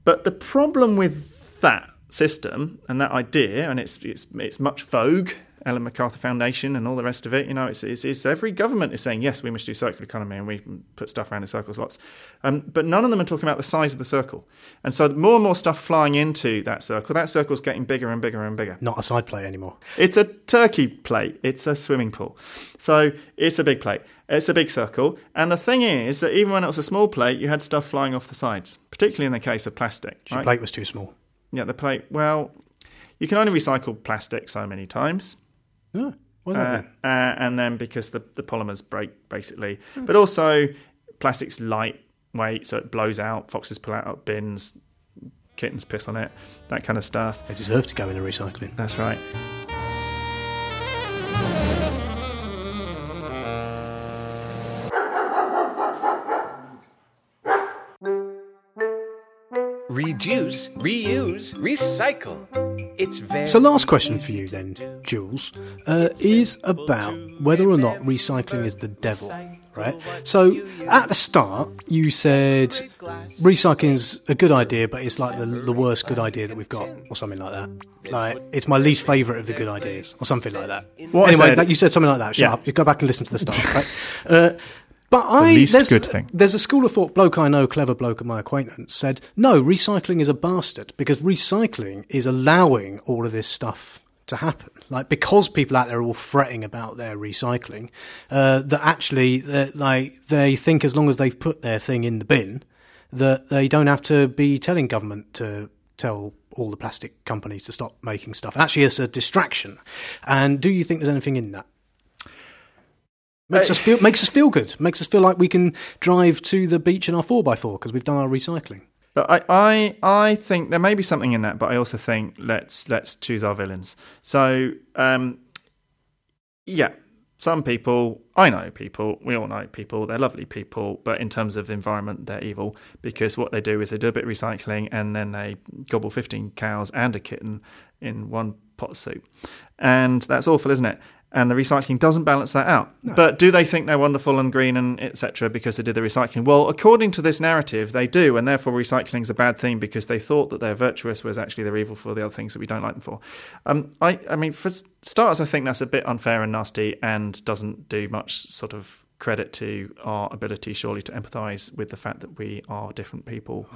But 0.04 0.24
the 0.24 0.30
problem 0.30 0.96
with 0.96 1.60
that 1.60 1.90
system 2.08 2.78
and 2.88 3.00
that 3.00 3.10
idea, 3.10 3.68
and 3.70 3.80
it's 3.80 3.98
it's 4.02 4.26
it's 4.36 4.60
much 4.60 4.82
vogue, 4.84 5.30
Ellen 5.66 5.82
MacArthur 5.82 6.18
Foundation 6.18 6.76
and 6.76 6.86
all 6.86 6.94
the 6.94 7.02
rest 7.02 7.26
of 7.26 7.34
it. 7.34 7.46
You 7.46 7.54
know, 7.54 7.66
it's 7.66 7.82
it's, 7.82 8.04
it's 8.04 8.24
every 8.24 8.52
government 8.52 8.94
is 8.94 9.00
saying 9.00 9.20
yes, 9.20 9.42
we 9.42 9.50
must 9.50 9.66
do 9.66 9.74
circular 9.74 10.04
economy 10.04 10.36
and 10.36 10.46
we 10.46 10.60
put 10.94 11.10
stuff 11.10 11.32
around 11.32 11.42
in 11.42 11.48
circles 11.48 11.78
lots, 11.78 11.98
um, 12.44 12.60
but 12.60 12.86
none 12.86 13.04
of 13.04 13.10
them 13.10 13.20
are 13.20 13.24
talking 13.24 13.48
about 13.48 13.56
the 13.56 13.64
size 13.64 13.92
of 13.92 13.98
the 13.98 14.04
circle. 14.04 14.46
And 14.84 14.94
so 14.94 15.08
more 15.08 15.34
and 15.34 15.42
more 15.42 15.56
stuff 15.56 15.80
flying 15.80 16.14
into 16.14 16.62
that 16.62 16.82
circle. 16.82 17.14
That 17.14 17.28
circle's 17.28 17.60
getting 17.60 17.84
bigger 17.84 18.08
and 18.08 18.22
bigger 18.22 18.44
and 18.44 18.56
bigger. 18.56 18.78
Not 18.80 18.98
a 18.98 19.02
side 19.02 19.26
plate 19.26 19.44
anymore. 19.44 19.76
It's 19.98 20.16
a 20.16 20.24
turkey 20.24 20.86
plate. 20.86 21.40
It's 21.42 21.66
a 21.66 21.74
swimming 21.74 22.12
pool. 22.12 22.38
So 22.78 23.10
it's 23.36 23.58
a 23.58 23.64
big 23.64 23.80
plate. 23.80 24.02
It's 24.28 24.48
a 24.48 24.54
big 24.54 24.70
circle. 24.70 25.18
And 25.34 25.50
the 25.50 25.56
thing 25.56 25.82
is 25.82 26.20
that 26.20 26.32
even 26.32 26.52
when 26.52 26.64
it 26.64 26.68
was 26.68 26.78
a 26.78 26.82
small 26.82 27.08
plate, 27.08 27.38
you 27.38 27.48
had 27.48 27.60
stuff 27.60 27.86
flying 27.86 28.14
off 28.14 28.28
the 28.28 28.34
sides, 28.34 28.78
particularly 28.90 29.26
in 29.26 29.32
the 29.32 29.40
case 29.40 29.66
of 29.66 29.74
plastic. 29.74 30.30
Your 30.30 30.38
right? 30.38 30.44
plate 30.44 30.60
was 30.60 30.70
too 30.70 30.84
small. 30.84 31.14
Yeah, 31.52 31.64
the 31.64 31.74
plate. 31.74 32.04
Well, 32.10 32.50
you 33.18 33.28
can 33.28 33.38
only 33.38 33.52
recycle 33.52 34.00
plastic 34.02 34.48
so 34.48 34.66
many 34.66 34.86
times. 34.86 35.36
Yeah. 35.96 36.10
Why 36.44 36.52
Uh, 36.52 36.56
not 36.56 36.84
uh, 37.04 37.34
and 37.38 37.58
then 37.58 37.76
because 37.76 38.10
the, 38.10 38.22
the 38.34 38.42
polymers 38.42 38.82
break, 38.88 39.28
basically. 39.28 39.80
But 39.96 40.16
also, 40.16 40.68
plastic's 41.18 41.60
lightweight, 41.60 42.66
so 42.66 42.76
it 42.76 42.90
blows 42.90 43.18
out. 43.18 43.50
Foxes 43.50 43.78
pull 43.78 43.94
out 43.94 44.06
of 44.06 44.24
bins. 44.24 44.76
Kittens 45.56 45.84
piss 45.84 46.06
on 46.06 46.16
it. 46.16 46.30
That 46.68 46.84
kind 46.84 46.98
of 46.98 47.04
stuff. 47.04 47.46
They 47.48 47.54
deserve 47.54 47.86
to 47.86 47.94
go 47.94 48.08
into 48.10 48.20
recycling. 48.22 48.76
That's 48.76 48.98
right. 48.98 49.18
Reduce, 59.88 60.68
reuse, 60.68 61.54
recycle. 61.54 62.85
It's 62.98 63.18
very. 63.18 63.46
So, 63.46 63.58
last 63.58 63.86
question 63.86 64.18
for 64.18 64.32
you 64.32 64.48
then, 64.48 64.76
Jules, 65.02 65.52
uh, 65.86 66.08
is 66.18 66.58
about 66.64 67.14
whether 67.40 67.68
or 67.68 67.76
not 67.76 67.98
recycling 67.98 68.64
is 68.64 68.76
the 68.76 68.88
devil, 68.88 69.30
right? 69.74 69.96
So, 70.24 70.66
at 70.88 71.08
the 71.08 71.14
start, 71.14 71.68
you 71.88 72.10
said 72.10 72.70
recycling 73.40 73.90
is 73.90 74.20
a 74.28 74.34
good 74.34 74.52
idea, 74.52 74.88
but 74.88 75.02
it's 75.02 75.18
like 75.18 75.38
the, 75.38 75.46
the 75.46 75.72
worst 75.72 76.06
good 76.06 76.18
idea 76.18 76.46
that 76.48 76.56
we've 76.56 76.68
got, 76.68 76.88
or 77.10 77.16
something 77.16 77.38
like 77.38 77.52
that. 77.52 77.70
Like, 78.10 78.38
it's 78.52 78.68
my 78.68 78.78
least 78.78 79.04
favourite 79.04 79.40
of 79.40 79.46
the 79.46 79.52
good 79.52 79.68
ideas, 79.68 80.14
or 80.20 80.24
something 80.24 80.52
like 80.52 80.68
that. 80.68 80.86
What 81.12 81.28
anyway, 81.28 81.48
said- 81.48 81.58
that, 81.58 81.68
you 81.68 81.74
said 81.74 81.92
something 81.92 82.08
like 82.10 82.18
that. 82.20 82.36
Shut 82.36 82.42
Yeah. 82.42 82.52
up. 82.54 82.66
You 82.66 82.72
go 82.72 82.84
back 82.84 83.02
and 83.02 83.06
listen 83.08 83.26
to 83.26 83.32
the 83.32 83.38
start, 83.38 83.74
right? 83.74 83.86
Uh, 84.26 84.52
but 85.10 85.24
I 85.26 85.52
least 85.52 85.72
there's, 85.72 85.88
good 85.88 86.04
thing. 86.04 86.30
There's 86.32 86.54
a 86.54 86.58
school 86.58 86.84
of 86.84 86.92
thought 86.92 87.14
bloke 87.14 87.38
I 87.38 87.48
know, 87.48 87.66
clever 87.66 87.94
bloke 87.94 88.20
of 88.20 88.26
my 88.26 88.40
acquaintance, 88.40 88.94
said 88.94 89.20
no, 89.36 89.62
recycling 89.62 90.20
is 90.20 90.28
a 90.28 90.34
bastard 90.34 90.92
because 90.96 91.20
recycling 91.20 92.04
is 92.08 92.26
allowing 92.26 92.98
all 93.00 93.26
of 93.26 93.32
this 93.32 93.46
stuff 93.46 94.00
to 94.26 94.36
happen. 94.36 94.70
Like 94.88 95.08
because 95.08 95.48
people 95.48 95.76
out 95.76 95.88
there 95.88 95.98
are 95.98 96.02
all 96.02 96.14
fretting 96.14 96.64
about 96.64 96.96
their 96.96 97.16
recycling, 97.16 97.90
uh, 98.30 98.62
that 98.62 98.80
actually 98.82 99.38
that 99.40 99.76
like 99.76 100.26
they 100.28 100.56
think 100.56 100.84
as 100.84 100.96
long 100.96 101.08
as 101.08 101.16
they've 101.16 101.38
put 101.38 101.62
their 101.62 101.78
thing 101.78 102.04
in 102.04 102.18
the 102.18 102.24
bin, 102.24 102.62
that 103.12 103.48
they 103.48 103.68
don't 103.68 103.86
have 103.86 104.02
to 104.02 104.28
be 104.28 104.58
telling 104.58 104.86
government 104.86 105.34
to 105.34 105.70
tell 105.96 106.34
all 106.52 106.70
the 106.70 106.76
plastic 106.76 107.24
companies 107.24 107.64
to 107.64 107.72
stop 107.72 107.96
making 108.02 108.34
stuff. 108.34 108.56
Actually, 108.56 108.84
it's 108.84 108.98
a 108.98 109.06
distraction. 109.06 109.78
And 110.24 110.60
do 110.60 110.70
you 110.70 110.84
think 110.84 111.00
there's 111.00 111.08
anything 111.08 111.36
in 111.36 111.52
that? 111.52 111.66
Makes 113.48 113.70
us 113.70 113.78
feel 113.78 114.00
makes 114.00 114.22
us 114.22 114.28
feel 114.28 114.50
good. 114.50 114.74
Makes 114.80 115.00
us 115.00 115.06
feel 115.06 115.20
like 115.20 115.38
we 115.38 115.48
can 115.48 115.72
drive 116.00 116.42
to 116.42 116.66
the 116.66 116.78
beach 116.78 117.08
in 117.08 117.14
our 117.14 117.22
four 117.22 117.44
x 117.48 117.60
four 117.60 117.78
because 117.78 117.92
we've 117.92 118.04
done 118.04 118.16
our 118.16 118.28
recycling. 118.28 118.82
But 119.14 119.30
I, 119.30 119.40
I, 119.48 119.96
I 120.02 120.34
think 120.34 120.70
there 120.70 120.78
may 120.78 120.94
be 120.94 121.02
something 121.02 121.32
in 121.32 121.40
that, 121.42 121.58
but 121.58 121.72
I 121.72 121.76
also 121.76 121.96
think 121.96 122.34
let's 122.38 122.88
let's 122.88 123.16
choose 123.16 123.42
our 123.42 123.54
villains. 123.54 123.96
So, 124.22 124.72
um, 124.94 125.38
yeah, 126.66 126.90
some 127.38 127.62
people 127.62 128.20
I 128.36 128.50
know 128.50 128.70
people, 128.70 129.18
we 129.24 129.34
all 129.36 129.46
know 129.46 129.66
people, 129.68 130.06
they're 130.06 130.18
lovely 130.18 130.44
people, 130.44 131.00
but 131.04 131.20
in 131.20 131.28
terms 131.30 131.56
of 131.56 131.68
the 131.68 131.72
environment, 131.72 132.26
they're 132.26 132.44
evil 132.44 132.76
because 133.00 133.38
what 133.38 133.52
they 133.52 133.60
do 133.62 133.80
is 133.80 133.88
they 133.90 133.96
do 133.96 134.08
a 134.08 134.12
bit 134.12 134.24
of 134.24 134.28
recycling 134.30 134.88
and 134.92 135.16
then 135.16 135.32
they 135.32 135.56
gobble 135.88 136.10
fifteen 136.10 136.50
cows 136.50 136.90
and 136.90 137.16
a 137.16 137.20
kitten 137.20 137.62
in 138.00 138.28
one 138.28 138.54
pot 138.76 138.90
of 138.90 138.96
soup, 138.98 139.24
and 139.78 140.22
that's 140.22 140.46
awful, 140.46 140.70
isn't 140.70 140.84
it? 140.84 140.98
And 141.32 141.50
the 141.50 141.54
recycling 141.54 141.98
doesn't 141.98 142.24
balance 142.24 142.52
that 142.52 142.66
out. 142.66 142.94
But 143.02 143.38
do 143.38 143.50
they 143.50 143.64
think 143.64 143.86
they're 143.86 143.98
wonderful 143.98 144.38
and 144.38 144.50
green 144.50 144.76
and 144.76 145.00
etc. 145.02 145.50
because 145.50 145.76
they 145.76 145.82
did 145.82 145.94
the 145.94 146.00
recycling? 146.00 146.44
Well, 146.44 146.68
according 146.68 147.10
to 147.12 147.22
this 147.22 147.40
narrative, 147.40 147.92
they 147.92 148.06
do, 148.06 148.36
and 148.36 148.46
therefore 148.46 148.72
recycling 148.72 149.22
is 149.22 149.30
a 149.30 149.34
bad 149.34 149.58
thing 149.58 149.78
because 149.78 150.06
they 150.06 150.18
thought 150.18 150.50
that 150.50 150.60
they're 150.60 150.74
virtuous, 150.74 151.24
whereas 151.24 151.36
actually 151.36 151.64
they're 151.64 151.76
evil 151.76 151.96
for 151.96 152.14
the 152.14 152.24
other 152.24 152.32
things 152.32 152.52
that 152.52 152.60
we 152.60 152.66
don't 152.66 152.82
like 152.82 152.94
them 152.94 153.00
for. 153.00 153.20
Um, 153.66 153.92
I, 154.00 154.18
I 154.30 154.36
mean, 154.36 154.52
for 154.52 154.70
starters, 155.02 155.40
I 155.40 155.44
think 155.44 155.64
that's 155.64 155.80
a 155.80 155.86
bit 155.86 156.08
unfair 156.08 156.42
and 156.42 156.52
nasty, 156.52 156.96
and 157.02 157.44
doesn't 157.44 157.88
do 157.88 158.08
much 158.08 158.46
sort 158.48 158.72
of 158.72 159.04
credit 159.18 159.52
to 159.54 159.94
our 160.04 160.28
ability, 160.32 160.72
surely, 160.74 161.00
to 161.02 161.12
empathise 161.12 161.74
with 161.74 161.88
the 161.90 161.96
fact 161.96 162.20
that 162.20 162.38
we 162.38 162.62
are 162.68 162.92
different 162.92 163.24
people 163.24 163.66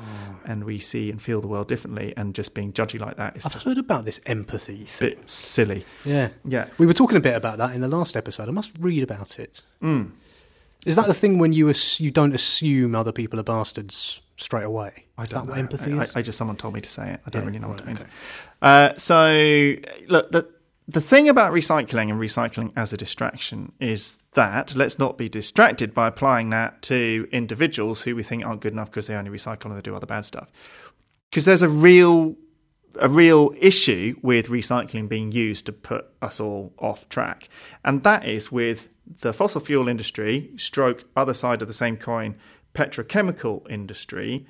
and 0.44 0.64
we 0.64 0.79
see 0.79 1.11
and 1.11 1.20
feel 1.20 1.40
the 1.40 1.48
world 1.48 1.66
differently, 1.68 2.12
and 2.16 2.35
just 2.35 2.55
being 2.55 2.72
judgy 2.72 3.00
like 3.00 3.16
that 3.16 3.37
is 3.37 3.46
I've 3.46 3.55
heard 3.62 3.79
about 3.79 4.05
this 4.05 4.20
empathy 4.26 4.85
thing. 4.85 5.11
bit 5.16 5.31
silly. 5.31 5.85
Yeah, 6.05 6.29
Yeah. 6.44 6.66
We 6.79 6.87
were 6.87 6.92
talking 6.94 7.16
a 7.16 7.20
bit 7.20 7.35
about 7.37 7.59
that 7.59 7.74
in 7.74 7.81
the 7.81 7.88
last 7.88 8.16
episode. 8.16 8.48
I 8.48 8.53
must 8.53 8.72
read 8.79 9.03
about 9.03 9.38
it. 9.38 9.62
Mm. 9.83 10.11
Is 10.87 10.96
that 10.96 11.07
the 11.07 11.14
thing 11.14 11.38
when 11.38 11.53
you 11.53 11.68
ass- 11.68 12.00
you 12.00 12.11
don't 12.11 12.35
assume 12.35 12.94
other 12.94 13.12
people 13.12 13.38
are 13.38 13.42
bastards 13.42 14.22
straight 14.37 14.64
away? 14.64 15.05
I 15.18 15.24
is 15.24 15.31
don't 15.31 15.40
that 15.46 15.48
what 15.50 15.57
know. 15.57 15.61
empathy 15.61 15.92
I, 15.92 16.05
is? 16.05 16.16
I, 16.16 16.18
I 16.20 16.22
just 16.22 16.38
someone 16.38 16.57
told 16.57 16.72
me 16.74 16.81
to 16.81 16.88
say 16.88 17.11
it. 17.12 17.20
I 17.26 17.31
don't 17.31 17.42
Yeah, 17.42 17.46
really 17.46 17.59
know 17.59 17.68
what 17.68 17.81
it 17.81 17.87
means. 17.87 18.00
okay. 18.00 18.11
Uh, 18.62 18.92
so 18.96 19.74
look, 20.09 20.33
the 20.33 20.48
the 20.92 21.00
thing 21.00 21.29
about 21.29 21.53
recycling 21.53 22.11
and 22.11 22.20
recycling 22.20 22.72
as 22.74 22.92
a 22.92 22.96
distraction 22.96 23.70
is 23.79 24.18
that 24.33 24.74
let's 24.74 24.98
not 24.98 25.16
be 25.16 25.29
distracted 25.29 25.94
by 25.94 26.09
applying 26.09 26.50
that 26.50 26.83
to 26.83 27.29
individuals 27.31 28.03
who 28.03 28.16
we 28.16 28.24
think 28.24 28.44
aren't 28.44 28.61
good 28.61 28.72
enough 28.72 28.90
because 28.90 29.07
they 29.07 29.14
only 29.14 29.31
recycle 29.31 29.66
and 29.66 29.76
they 29.76 29.83
do 29.83 29.94
other 29.94 30.07
bad 30.07 30.24
stuff. 30.24 30.50
Because 31.31 31.44
there's 31.44 31.62
a 31.62 31.68
real 31.68 32.37
a 32.98 33.09
real 33.09 33.55
issue 33.61 34.16
with 34.20 34.48
recycling 34.48 35.09
being 35.09 35.31
used 35.31 35.64
to 35.64 35.72
put 35.72 36.07
us 36.20 36.40
all 36.40 36.72
off 36.76 37.09
track, 37.09 37.48
and 37.85 38.03
that 38.03 38.26
is 38.26 38.50
with 38.50 38.88
the 39.20 39.33
fossil 39.33 39.61
fuel 39.61 39.87
industry, 39.87 40.50
stroke 40.57 41.05
other 41.16 41.35
side 41.35 41.62
of 41.62 41.68
the 41.68 41.74
same 41.74 41.96
coin, 41.96 42.35
petrochemical 42.74 43.68
industry, 43.70 44.44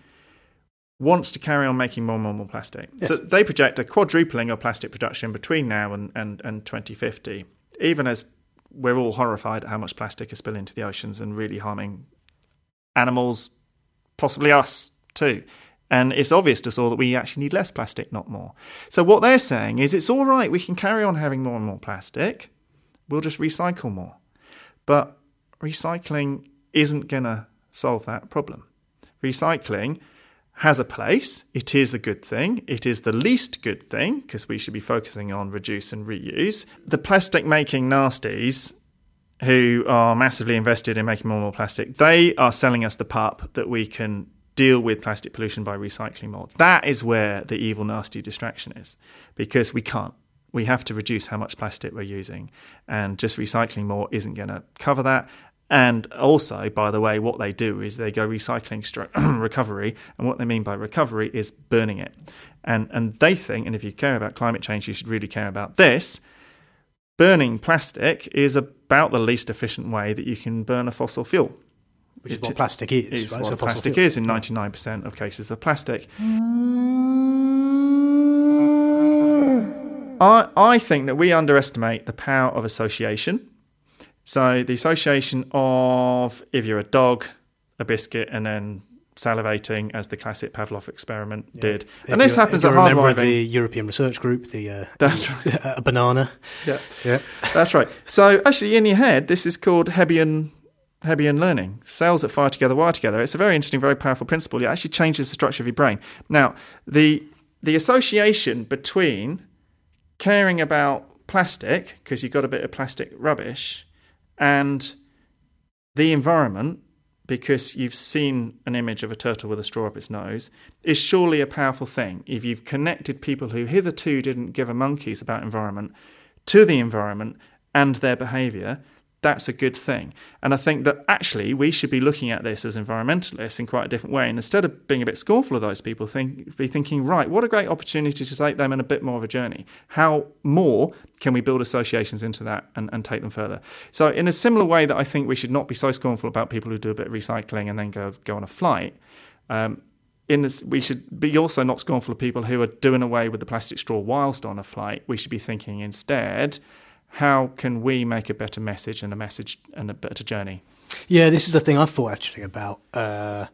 wants 1.01 1.33
to 1.33 1.39
carry 1.39 1.67
on 1.67 1.77
making 1.77 2.05
more 2.05 2.15
and 2.15 2.23
more 2.23 2.31
and 2.31 2.39
more 2.39 2.47
plastic. 2.47 2.91
So 3.03 3.17
they 3.17 3.43
project 3.43 3.79
a 3.79 3.85
quadrupling 3.85 4.51
of 4.51 4.61
plastic 4.61 4.93
production 4.93 5.33
between 5.33 5.67
now 5.67 5.95
and, 5.95 6.13
and, 6.15 6.43
and 6.45 6.65
2050, 6.65 7.47
even 7.81 8.07
as 8.07 8.27
we're 8.71 8.97
all 8.97 9.13
horrified 9.13 9.65
at 9.65 9.71
how 9.71 9.79
much 9.79 9.97
plastic 9.97 10.31
is 10.31 10.39
spilling 10.39 10.61
into 10.61 10.75
the 10.75 10.83
oceans 10.83 11.19
and 11.19 11.37
really 11.37 11.59
harming 11.59 12.05
animals, 12.95 13.51
possibly 14.19 14.53
us 14.53 14.91
too. 15.15 15.43
And 15.91 16.13
it's 16.13 16.31
obvious 16.31 16.61
to 16.61 16.69
us 16.69 16.79
all 16.79 16.91
that 16.91 16.97
we 16.97 17.17
actually 17.17 17.45
need 17.45 17.55
less 17.55 17.71
plastic, 17.71 18.13
not 18.13 18.29
more. 18.29 18.53
So 18.91 19.03
what 19.03 19.23
they're 19.23 19.39
saying 19.39 19.79
is 19.79 19.95
it's 19.95 20.11
all 20.11 20.27
right, 20.27 20.51
we 20.51 20.61
can 20.61 20.77
carry 20.77 21.03
on 21.03 21.17
having 21.17 21.43
more 21.43 21.57
and 21.57 21.65
more 21.65 21.79
plastic, 21.79 22.51
we'll 23.09 23.23
just 23.23 23.41
recycle 23.41 23.91
more. 23.91 24.17
But 24.85 25.19
recycling 25.61 26.47
isn't 26.75 27.09
going 27.09 27.25
to 27.25 27.47
solve 27.71 28.05
that 28.05 28.29
problem. 28.29 28.65
Recycling 29.23 29.99
has 30.61 30.79
a 30.79 30.85
place. 30.85 31.45
It 31.55 31.75
is 31.75 31.95
a 31.95 31.99
good 31.99 32.23
thing. 32.23 32.63
It 32.67 32.85
is 32.85 33.01
the 33.01 33.15
least 33.15 33.63
good 33.63 33.89
thing 33.89 34.21
because 34.21 34.47
we 34.47 34.59
should 34.59 34.75
be 34.75 34.81
focusing 34.81 35.33
on 35.33 35.51
reduce 35.51 35.91
and 35.91 36.07
reuse. 36.07 36.67
The 36.87 36.99
plastic 36.99 37.47
making 37.47 37.89
nasties 37.89 38.75
who 39.43 39.87
are 39.89 40.15
massively 40.15 40.57
invested 40.57 40.99
in 40.99 41.07
making 41.07 41.29
more 41.29 41.39
and 41.39 41.45
more 41.45 41.53
plastic, 41.53 41.97
they 41.97 42.35
are 42.35 42.53
selling 42.53 42.85
us 42.85 42.97
the 42.97 43.07
pup 43.07 43.49
that 43.55 43.71
we 43.71 43.87
can 43.87 44.27
deal 44.55 44.81
with 44.81 45.01
plastic 45.01 45.33
pollution 45.33 45.65
by 45.65 45.79
recycling 45.79 46.29
more. 46.29 46.47
That 46.59 46.85
is 46.85 47.03
where 47.03 47.41
the 47.41 47.57
evil, 47.57 47.87
nasty 47.87 48.21
distraction 48.21 48.73
is 48.77 48.97
because 49.37 49.73
we 49.73 49.81
can't. 49.81 50.13
We 50.53 50.67
have 50.67 50.85
to 50.87 50.95
reduce 50.95 51.29
how 51.29 51.39
much 51.39 51.57
plastic 51.57 51.95
we're 51.95 52.03
using, 52.03 52.51
and 52.87 53.19
just 53.19 53.39
recycling 53.39 53.85
more 53.85 54.09
isn't 54.11 54.35
going 54.35 54.49
to 54.49 54.63
cover 54.79 55.03
that. 55.05 55.31
And 55.73 56.13
also, 56.13 56.69
by 56.69 56.91
the 56.91 57.01
way, 57.01 57.21
what 57.21 57.39
they 57.39 57.53
do 57.53 57.81
is 57.81 57.97
they 57.97 58.11
go 58.11 58.27
recycling 58.29 58.83
stru- 58.83 59.09
recovery, 59.41 59.95
and 60.19 60.27
what 60.27 60.39
they 60.39 60.45
mean 60.45 60.65
by 60.65 60.75
recovery 60.75 61.31
is 61.33 61.51
burning 61.53 61.99
it. 61.99 62.13
And 62.65 62.89
and 62.93 63.15
they 63.21 63.35
think, 63.37 63.67
and 63.67 63.75
if 63.77 63.85
you 63.85 63.93
care 63.93 64.17
about 64.17 64.35
climate 64.35 64.63
change, 64.63 64.89
you 64.89 64.95
should 64.95 65.09
really 65.09 65.29
care 65.29 65.47
about 65.49 65.77
this. 65.77 66.21
Burning 67.17 67.59
plastic 67.59 68.27
is 68.33 68.57
about 68.57 69.13
the 69.13 69.19
least 69.21 69.49
efficient 69.51 69.91
way 69.91 70.13
that 70.13 70.27
you 70.27 70.37
can 70.37 70.65
burn 70.65 70.89
a 70.89 70.91
fossil 70.91 71.25
fuel. 71.25 71.53
Which 72.23 72.33
is 72.35 72.41
what 72.41 72.57
plastic 72.57 72.91
is, 72.93 73.05
Is 73.07 73.31
right? 73.33 73.39
what 73.39 73.41
It's 73.41 73.49
a 73.49 73.57
fossil 73.57 73.67
plastic 73.67 73.95
fuel. 73.95 74.07
is 74.07 74.17
in 74.17 74.27
ninety 74.27 74.53
nine 74.53 74.73
percent 74.73 75.07
of 75.07 75.15
cases 75.17 75.51
of 75.53 75.61
plastic. 75.61 76.09
Mm. 79.01 80.17
I, 80.21 80.49
I 80.57 80.79
think 80.79 81.07
that 81.07 81.15
we 81.17 81.33
underestimate 81.33 82.07
the 82.07 82.13
power 82.13 82.51
of 82.51 82.65
association. 82.65 83.49
So 84.25 84.63
the 84.63 84.75
association 84.75 85.47
of 85.53 86.43
if 86.53 86.65
you're 86.65 86.79
a 86.79 86.85
dog, 86.85 87.27
a 87.79 87.85
biscuit, 87.85 88.29
and 88.31 88.47
then 88.47 88.83
salivating, 89.17 89.91
as 89.93 90.09
the 90.09 90.17
classic 90.17 90.53
Pavlov 90.53 90.89
experiment 90.89 91.59
did. 91.59 91.85
If 92.05 92.11
And 92.11 92.21
this 92.21 92.35
happens 92.35 92.65
at 92.65 92.73
hard 92.73 92.95
member 92.95 93.13
the 93.13 93.45
European 93.45 93.87
Research 93.87 94.21
Group, 94.21 94.47
the 94.47 94.71
uh, 94.71 94.85
That's 94.99 95.29
a 95.65 95.83
banana. 95.83 96.31
Yeah, 96.67 96.79
yeah, 97.05 97.19
that's 97.53 97.75
right. 97.75 97.89
So 98.07 98.41
actually, 98.47 98.77
in 98.77 98.87
your 98.87 98.97
head, 98.97 99.29
this 99.29 99.47
is 99.47 99.57
called 99.57 99.91
Hebbian 99.91 100.51
Hebbian 101.05 101.39
learning. 101.39 101.81
Cells 101.85 102.23
that 102.23 102.31
fire 102.31 102.51
together 102.51 102.75
wire 102.75 102.93
together. 102.93 103.21
It's 103.21 103.35
a 103.35 103.39
very 103.39 103.55
interesting, 103.55 103.81
very 103.81 103.97
powerful 103.97 104.27
principle. 104.27 104.63
It 104.63 104.67
actually 104.67 104.91
changes 104.91 105.29
the 105.29 105.35
structure 105.35 105.63
of 105.63 105.67
your 105.67 105.75
brain. 105.75 105.99
Now, 106.29 106.55
the 106.87 107.23
the 107.63 107.77
association 107.77 108.65
between 108.65 109.43
caring 110.19 110.61
about 110.61 111.07
plastic 111.27 111.99
because 112.03 112.23
you've 112.23 112.33
got 112.33 112.45
a 112.45 112.49
bit 112.49 112.65
of 112.65 112.71
plastic 112.71 113.13
rubbish 113.17 113.87
and 114.41 114.95
the 115.95 116.13
environment 116.13 116.81
because 117.27 117.77
you've 117.77 117.95
seen 117.95 118.59
an 118.67 118.75
image 118.75 119.05
of 119.05 119.13
a 119.13 119.15
turtle 119.15 119.49
with 119.49 119.61
a 119.61 119.63
straw 119.63 119.87
up 119.87 119.97
its 119.97 120.11
nose 120.11 120.51
is 120.83 120.99
surely 120.99 121.41
a 121.41 121.47
powerful 121.47 121.87
thing. 121.87 122.25
If 122.27 122.45
you've 122.45 122.65
connected 122.65 123.23
people 123.23 123.51
who 123.51 123.67
hitherto 123.67 124.21
didn't 124.21 124.51
give 124.51 124.69
a 124.69 124.75
monkeys 124.75 125.23
about 125.23 125.45
environment 125.45 125.93
to 126.47 126.65
the 126.65 126.81
environment 126.81 127.37
and 127.73 127.95
their 127.97 128.17
behaviour, 128.17 128.81
that's 129.23 129.49
a 129.49 129.53
good 129.53 129.77
thing. 129.77 130.15
And 130.43 130.55
I 130.55 130.57
think 130.57 130.85
that 130.85 131.05
actually 131.07 131.53
we 131.53 131.71
should 131.71 131.91
be 131.91 132.01
looking 132.01 132.31
at 132.31 132.43
this 132.43 132.65
as 132.65 132.77
environmentalists 132.77 133.61
in 133.61 133.67
quite 133.67 133.85
a 133.85 133.89
different 133.89 134.15
way. 134.15 134.29
And 134.29 134.39
instead 134.39 134.65
of 134.65 134.89
being 134.89 135.03
a 135.03 135.07
bit 135.07 135.19
scornful 135.19 135.57
of 135.57 135.63
those 135.63 135.83
people, 135.83 136.07
think, 136.07 136.57
be 136.57 136.67
thinking, 136.67 137.05
right, 137.05 137.29
what 137.29 137.45
a 137.45 137.49
great 137.49 137.69
opportunity 137.69 138.25
to 138.25 138.37
take 138.37 138.57
them 138.57 138.73
on 138.73 138.81
a 138.81 138.85
bit 138.85 139.03
more 139.03 139.19
of 139.19 139.25
a 139.25 139.29
journey. 139.29 139.67
How 139.89 140.27
more 140.43 140.93
can 141.21 141.35
we 141.35 141.43
build 141.43 141.61
associations 141.61 142.23
into 142.23 142.43
that 142.45 142.71
and, 142.77 142.89
and 142.93 143.05
take 143.05 143.21
them 143.21 143.31
further? 143.31 143.61
So, 143.91 144.09
in 144.09 144.27
a 144.27 144.33
similar 144.33 144.65
way 144.65 144.87
that 144.87 144.97
I 144.97 145.05
think 145.05 145.29
we 145.29 145.37
should 145.37 145.51
not 145.51 145.69
be 145.69 145.75
so 145.75 145.93
scornful 145.93 146.29
about 146.29 146.49
people 146.49 146.71
who 146.71 146.79
do 146.79 146.91
a 146.91 146.95
bit 146.95 147.07
of 147.07 147.13
recycling 147.13 147.69
and 147.69 147.79
then 147.79 147.91
go, 147.91 148.15
go 148.25 148.37
on 148.37 148.43
a 148.43 148.49
flight. 148.49 148.97
Um, 149.51 149.83
in 150.31 150.43
this, 150.43 150.63
we 150.63 150.81
should 150.81 151.21
be 151.21 151.37
also 151.37 151.63
not 151.65 151.81
scornful 151.81 152.13
of 152.13 152.19
people 152.19 152.45
who 152.45 152.63
are 152.63 152.69
doing 152.69 153.03
away 153.03 153.29
with 153.29 153.41
the 153.41 153.47
plastic 153.47 153.79
straw 153.79 153.99
whilst 153.99 154.47
on 154.47 154.59
a 154.61 154.63
flight. 154.63 155.03
We 155.09 155.17
should 155.17 155.31
be 155.31 155.41
thinking 155.41 155.81
instead, 155.81 156.61
how 157.11 157.49
can 157.57 157.83
we 157.83 158.05
make 158.05 158.31
a 158.31 158.35
better 158.35 158.61
message 158.61 159.03
and 159.03 159.13
a 159.13 159.17
message 159.17 159.59
and 159.75 159.91
a 159.91 159.95
better 159.95 160.25
journey? 160.25 160.63
Yeah, 161.09 161.31
this 161.31 161.47
is 161.47 161.53
the 161.53 161.61
thing 161.61 161.79
I've 161.79 161.91
thought 161.91 162.13
actually 162.13 162.43
about. 162.43 162.81
Uh, 162.93 163.47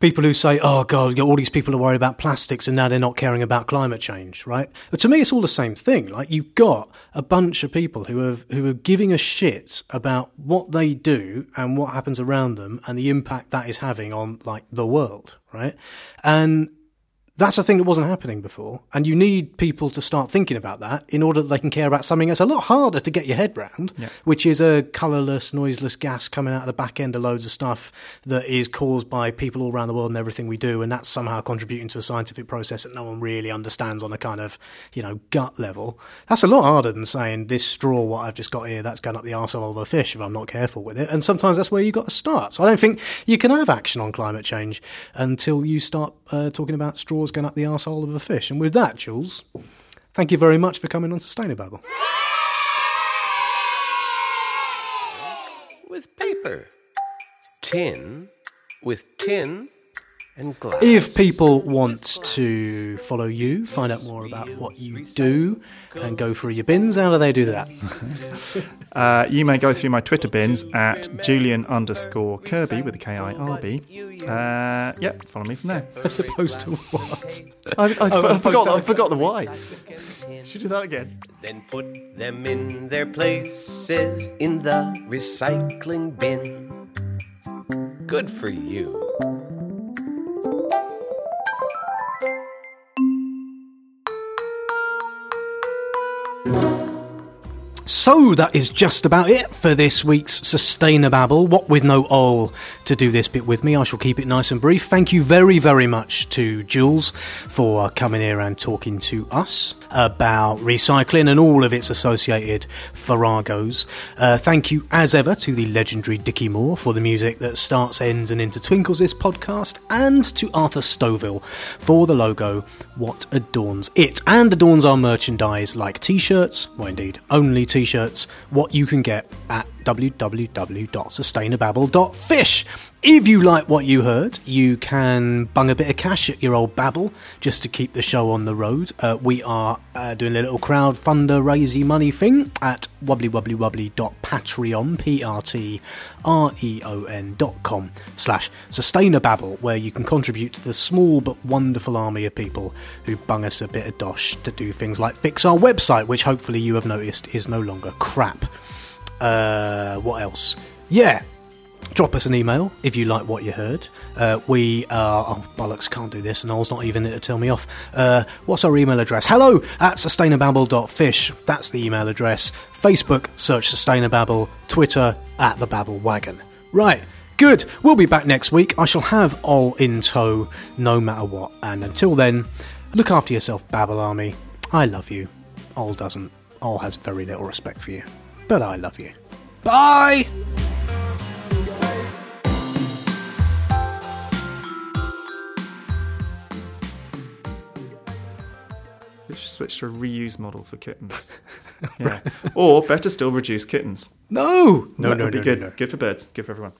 people 0.00 0.24
who 0.24 0.32
say, 0.32 0.58
"Oh 0.62 0.84
God, 0.84 1.18
all 1.20 1.36
these 1.36 1.48
people 1.48 1.74
are 1.74 1.78
worried 1.78 1.96
about 1.96 2.18
plastics, 2.18 2.66
and 2.66 2.76
now 2.76 2.88
they're 2.88 2.98
not 2.98 3.16
caring 3.16 3.42
about 3.42 3.66
climate 3.66 4.00
change." 4.00 4.46
Right? 4.46 4.68
But 4.90 5.00
to 5.00 5.08
me, 5.08 5.20
it's 5.20 5.32
all 5.32 5.40
the 5.40 5.48
same 5.48 5.74
thing. 5.74 6.08
Like 6.08 6.30
you've 6.30 6.54
got 6.54 6.90
a 7.14 7.22
bunch 7.22 7.62
of 7.62 7.72
people 7.72 8.04
who 8.04 8.18
have 8.18 8.44
who 8.50 8.66
are 8.68 8.74
giving 8.74 9.12
a 9.12 9.18
shit 9.18 9.82
about 9.90 10.30
what 10.36 10.72
they 10.72 10.94
do 10.94 11.46
and 11.56 11.76
what 11.76 11.92
happens 11.92 12.18
around 12.18 12.56
them 12.56 12.80
and 12.86 12.98
the 12.98 13.08
impact 13.08 13.50
that 13.50 13.68
is 13.68 13.78
having 13.78 14.12
on 14.12 14.40
like 14.44 14.64
the 14.72 14.86
world. 14.86 15.38
Right? 15.52 15.74
And 16.24 16.70
that's 17.40 17.58
a 17.58 17.64
thing 17.64 17.78
that 17.78 17.84
wasn't 17.84 18.06
happening 18.06 18.40
before. 18.40 18.82
And 18.94 19.06
you 19.06 19.16
need 19.16 19.56
people 19.56 19.90
to 19.90 20.00
start 20.00 20.30
thinking 20.30 20.56
about 20.56 20.80
that 20.80 21.04
in 21.08 21.22
order 21.22 21.42
that 21.42 21.48
they 21.48 21.58
can 21.58 21.70
care 21.70 21.86
about 21.86 22.04
something 22.04 22.28
that's 22.28 22.40
a 22.40 22.46
lot 22.46 22.64
harder 22.64 23.00
to 23.00 23.10
get 23.10 23.26
your 23.26 23.36
head 23.36 23.56
round, 23.56 23.92
Yeah. 23.98 24.08
which 24.24 24.46
is 24.46 24.60
a 24.60 24.82
colourless, 24.82 25.52
noiseless 25.52 25.96
gas 25.96 26.28
coming 26.28 26.54
out 26.54 26.60
of 26.62 26.66
the 26.66 26.72
back 26.72 27.00
end 27.00 27.16
of 27.16 27.22
loads 27.22 27.44
of 27.44 27.50
stuff 27.52 27.90
that 28.26 28.44
is 28.46 28.68
caused 28.68 29.10
by 29.10 29.30
people 29.30 29.62
all 29.62 29.72
around 29.72 29.88
the 29.88 29.94
world 29.94 30.10
and 30.10 30.16
everything 30.18 30.46
we 30.46 30.56
do. 30.56 30.82
And 30.82 30.92
that's 30.92 31.08
somehow 31.08 31.40
contributing 31.40 31.88
to 31.88 31.98
a 31.98 32.02
scientific 32.02 32.46
process 32.46 32.84
that 32.84 32.94
no 32.94 33.02
one 33.04 33.20
really 33.20 33.50
understands 33.50 34.02
on 34.02 34.12
a 34.12 34.18
kind 34.18 34.40
of, 34.40 34.58
you 34.94 35.02
know, 35.02 35.20
gut 35.30 35.58
level. 35.58 35.98
That's 36.28 36.42
a 36.42 36.46
lot 36.46 36.62
harder 36.62 36.92
than 36.92 37.06
saying 37.06 37.46
this 37.48 37.66
straw, 37.66 38.02
what 38.02 38.20
I've 38.26 38.34
just 38.34 38.50
got 38.50 38.64
here, 38.68 38.82
that's 38.82 39.00
going 39.00 39.16
up 39.16 39.24
the 39.24 39.32
arsehole 39.32 39.70
of 39.70 39.76
a 39.76 39.84
fish 39.86 40.14
if 40.14 40.20
I'm 40.20 40.32
not 40.32 40.46
careful 40.46 40.82
with 40.84 40.98
it. 40.98 41.08
And 41.10 41.24
sometimes 41.24 41.56
that's 41.56 41.70
where 41.70 41.82
you've 41.82 41.94
got 41.94 42.04
to 42.06 42.10
start. 42.10 42.54
So 42.54 42.64
I 42.64 42.66
don't 42.66 42.80
think 42.80 43.00
you 43.26 43.38
can 43.38 43.50
have 43.50 43.68
action 43.70 44.00
on 44.00 44.12
climate 44.12 44.44
change 44.44 44.82
until 45.14 45.64
you 45.64 45.80
start 45.80 46.12
uh, 46.30 46.50
talking 46.50 46.74
about 46.74 46.98
straws 46.98 47.29
going 47.30 47.44
up 47.44 47.54
the 47.54 47.64
arsehole 47.64 48.02
of 48.02 48.14
a 48.14 48.20
fish. 48.20 48.50
And 48.50 48.60
with 48.60 48.72
that, 48.74 48.96
Jules, 48.96 49.44
thank 50.14 50.32
you 50.32 50.38
very 50.38 50.58
much 50.58 50.78
for 50.78 50.88
coming 50.88 51.12
on 51.12 51.18
Sustainababble. 51.18 51.82
With 55.88 56.16
paper. 56.16 56.66
Tin 57.62 58.28
with 58.82 59.04
tin 59.18 59.68
and 60.40 60.58
glass. 60.58 60.82
If 60.82 61.14
people 61.14 61.62
want 61.62 62.02
to 62.36 62.96
follow 62.98 63.26
you, 63.26 63.66
find 63.66 63.92
out 63.92 64.02
more 64.02 64.26
about 64.26 64.48
what 64.58 64.78
you 64.78 65.04
do, 65.04 65.60
and 66.00 66.16
go 66.18 66.34
through 66.34 66.50
your 66.50 66.64
bins, 66.64 66.96
how 66.96 67.10
do 67.10 67.18
they 67.18 67.32
do 67.32 67.44
that? 67.46 67.68
Uh, 68.92 69.24
you 69.30 69.44
may 69.44 69.56
go 69.56 69.72
through 69.72 69.88
my 69.88 70.00
Twitter 70.00 70.26
bins 70.26 70.64
at 70.74 71.08
Julian 71.22 71.64
underscore 71.66 72.40
Kirby 72.40 72.82
with 72.82 72.92
a 72.96 72.98
K 72.98 73.12
I 73.16 73.34
R 73.34 73.60
B. 73.60 73.80
Uh, 74.26 74.92
yep, 75.00 75.24
follow 75.28 75.44
me 75.44 75.54
from 75.54 75.68
there. 75.68 75.86
As 76.02 76.18
opposed 76.18 76.58
to 76.62 76.72
what? 76.72 77.40
I, 77.78 77.84
I, 77.84 78.10
Oh, 78.10 78.28
I 78.34 78.38
forgot. 78.38 78.66
I 78.66 78.80
forgot 78.80 79.10
the 79.10 79.16
why. 79.16 79.44
Should 80.42 80.62
do 80.62 80.68
that 80.68 80.82
again. 80.82 81.20
Then 81.40 81.62
put 81.70 81.86
them 82.16 82.44
in 82.44 82.88
their 82.88 83.06
places 83.06 84.26
in 84.40 84.62
the 84.62 84.92
recycling 85.08 86.18
bin. 86.18 86.88
Good 88.08 88.28
for 88.28 88.50
you. 88.50 89.09
So 97.84 98.34
that 98.36 98.54
is 98.54 98.68
just 98.68 99.04
about 99.04 99.28
it 99.28 99.54
for 99.54 99.74
this 99.74 100.04
week's 100.04 100.40
Sustainababble. 100.40 101.48
What 101.48 101.68
with 101.68 101.84
no 101.84 102.06
Ol 102.08 102.52
to 102.84 102.94
do 102.94 103.10
this 103.10 103.28
bit 103.28 103.46
with 103.46 103.64
me, 103.64 103.76
I 103.76 103.82
shall 103.82 103.98
keep 103.98 104.18
it 104.18 104.26
nice 104.26 104.50
and 104.50 104.60
brief. 104.60 104.84
Thank 104.84 105.12
you 105.12 105.22
very, 105.22 105.58
very 105.58 105.86
much 105.86 106.28
to 106.30 106.62
Jules 106.62 107.10
for 107.10 107.90
coming 107.90 108.20
here 108.20 108.40
and 108.40 108.56
talking 108.56 108.98
to 109.00 109.26
us 109.30 109.74
about 109.90 110.58
recycling 110.58 111.28
and 111.28 111.40
all 111.40 111.64
of 111.64 111.74
its 111.74 111.90
associated 111.90 112.66
farragos. 112.94 113.86
Uh, 114.16 114.38
thank 114.38 114.70
you, 114.70 114.86
as 114.92 115.14
ever, 115.14 115.34
to 115.34 115.52
the 115.52 115.66
legendary 115.66 116.16
Dickie 116.16 116.48
Moore 116.48 116.76
for 116.76 116.94
the 116.94 117.00
music 117.00 117.38
that 117.40 117.58
starts, 117.58 118.00
ends, 118.00 118.30
and 118.30 118.40
intertwinkles 118.40 119.00
this 119.00 119.12
podcast, 119.12 119.78
and 119.90 120.24
to 120.36 120.48
Arthur 120.54 120.80
Stoville 120.80 121.44
for 121.44 122.06
the 122.06 122.14
logo 122.14 122.64
What 123.00 123.24
Adorns 123.32 123.90
It, 123.94 124.20
and 124.26 124.52
adorns 124.52 124.84
our 124.84 124.98
merchandise 124.98 125.74
like 125.74 126.00
t 126.00 126.18
shirts, 126.18 126.68
well, 126.76 126.88
indeed, 126.88 127.18
only 127.30 127.64
t 127.64 127.86
shirts, 127.86 128.26
what 128.50 128.74
you 128.74 128.84
can 128.84 129.00
get 129.00 129.32
at 129.48 129.66
www.sustainababble.fish. 129.84 132.66
If 133.02 133.26
you 133.26 133.40
like 133.40 133.66
what 133.66 133.86
you 133.86 134.02
heard, 134.02 134.40
you 134.44 134.76
can 134.76 135.46
bung 135.46 135.70
a 135.70 135.74
bit 135.74 135.88
of 135.88 135.96
cash 135.96 136.28
at 136.28 136.42
your 136.42 136.54
old 136.54 136.76
babble 136.76 137.14
just 137.40 137.62
to 137.62 137.68
keep 137.68 137.94
the 137.94 138.02
show 138.02 138.30
on 138.30 138.44
the 138.44 138.54
road. 138.54 138.92
Uh, 138.98 139.16
we 139.22 139.42
are 139.42 139.80
uh, 139.94 140.12
doing 140.12 140.36
a 140.36 140.42
little 140.42 140.58
crowd 140.58 140.80
crowdfunder 140.80 141.44
raisy 141.44 141.84
money 141.84 142.10
thing 142.10 142.50
at 142.62 142.88
wobblywobblywobbly.patreon, 143.04 144.98
P-R-T-R-E-O-N 144.98 145.74
dot 147.36 147.62
com 147.62 147.90
slash 148.16 148.50
sustainababble, 148.70 149.60
where 149.60 149.76
you 149.76 149.92
can 149.92 150.04
contribute 150.04 150.54
to 150.54 150.64
the 150.64 150.72
small 150.72 151.20
but 151.20 151.36
wonderful 151.44 151.96
army 151.96 152.24
of 152.24 152.34
people 152.34 152.74
who 153.04 153.16
bung 153.16 153.44
us 153.44 153.60
a 153.60 153.68
bit 153.68 153.86
of 153.86 153.98
dosh 153.98 154.36
to 154.36 154.50
do 154.52 154.72
things 154.72 154.98
like 154.98 155.14
fix 155.14 155.44
our 155.44 155.58
website, 155.58 156.06
which 156.06 156.22
hopefully 156.22 156.58
you 156.58 156.74
have 156.74 156.86
noticed 156.86 157.34
is 157.34 157.48
no 157.48 157.60
longer 157.60 157.90
crap. 157.92 158.46
Uh, 159.20 159.96
what 159.98 160.22
else? 160.22 160.56
yeah, 160.88 161.22
drop 161.94 162.14
us 162.14 162.26
an 162.26 162.34
email 162.34 162.72
if 162.82 162.96
you 162.96 163.04
like 163.04 163.26
what 163.28 163.44
you 163.44 163.52
heard. 163.52 163.86
Uh, 164.16 164.40
we 164.46 164.86
are. 164.86 165.24
Oh, 165.28 165.44
bollocks, 165.56 165.90
can't 165.90 166.10
do 166.10 166.20
this. 166.20 166.42
And 166.42 166.48
Noel's 166.48 166.70
not 166.70 166.84
even 166.84 167.04
to 167.04 167.20
tell 167.20 167.38
me 167.38 167.48
off. 167.48 167.66
Uh, 167.94 168.24
what's 168.46 168.64
our 168.64 168.76
email 168.76 168.98
address? 169.00 169.26
Hello 169.26 169.56
at 169.78 169.96
sustainababble.fish. 169.96 171.32
That's 171.46 171.70
the 171.70 171.84
email 171.84 172.08
address. 172.08 172.52
Facebook, 172.72 173.26
search 173.36 173.70
Sustainababble. 173.70 174.48
Twitter, 174.68 175.16
at 175.38 175.58
the 175.58 175.66
Babble 175.66 175.98
Wagon. 175.98 176.40
Right. 176.72 177.02
Good. 177.36 177.64
We'll 177.82 177.96
be 177.96 178.06
back 178.06 178.26
next 178.26 178.52
week. 178.52 178.78
I 178.78 178.84
shall 178.84 179.00
have 179.00 179.40
Ol 179.44 179.74
in 179.74 180.02
tow 180.02 180.50
no 180.76 181.00
matter 181.00 181.24
what. 181.24 181.52
And 181.62 181.82
until 181.82 182.14
then, 182.14 182.44
look 182.94 183.10
after 183.10 183.32
yourself, 183.32 183.66
Babble 183.68 183.98
Army. 183.98 184.34
I 184.72 184.84
love 184.84 185.10
you. 185.10 185.28
Ol 185.76 185.94
doesn't. 185.94 186.30
Ol 186.60 186.78
has 186.78 186.96
very 186.96 187.24
little 187.24 187.44
respect 187.44 187.80
for 187.80 187.92
you. 187.92 188.02
But 188.50 188.62
I 188.62 188.74
love 188.74 188.98
you. 188.98 189.12
Bye! 189.62 190.26
We 199.28 199.36
should 199.36 199.50
switch 199.50 199.78
to 199.78 199.86
a 199.86 199.90
reuse 199.90 200.40
model 200.40 200.64
for 200.64 200.78
kittens. 200.78 201.30
yeah. 202.00 202.22
Or 202.56 202.82
better 202.82 203.08
still, 203.08 203.30
reduce 203.30 203.64
kittens. 203.64 204.10
No! 204.30 204.88
No, 204.98 205.14
no, 205.14 205.30
be 205.30 205.38
no, 205.38 205.44
good. 205.44 205.60
no, 205.60 205.68
no. 205.68 205.72
Good 205.76 205.92
for 205.92 205.96
birds. 205.96 206.26
Good 206.30 206.44
for 206.44 206.50
everyone. 206.50 206.72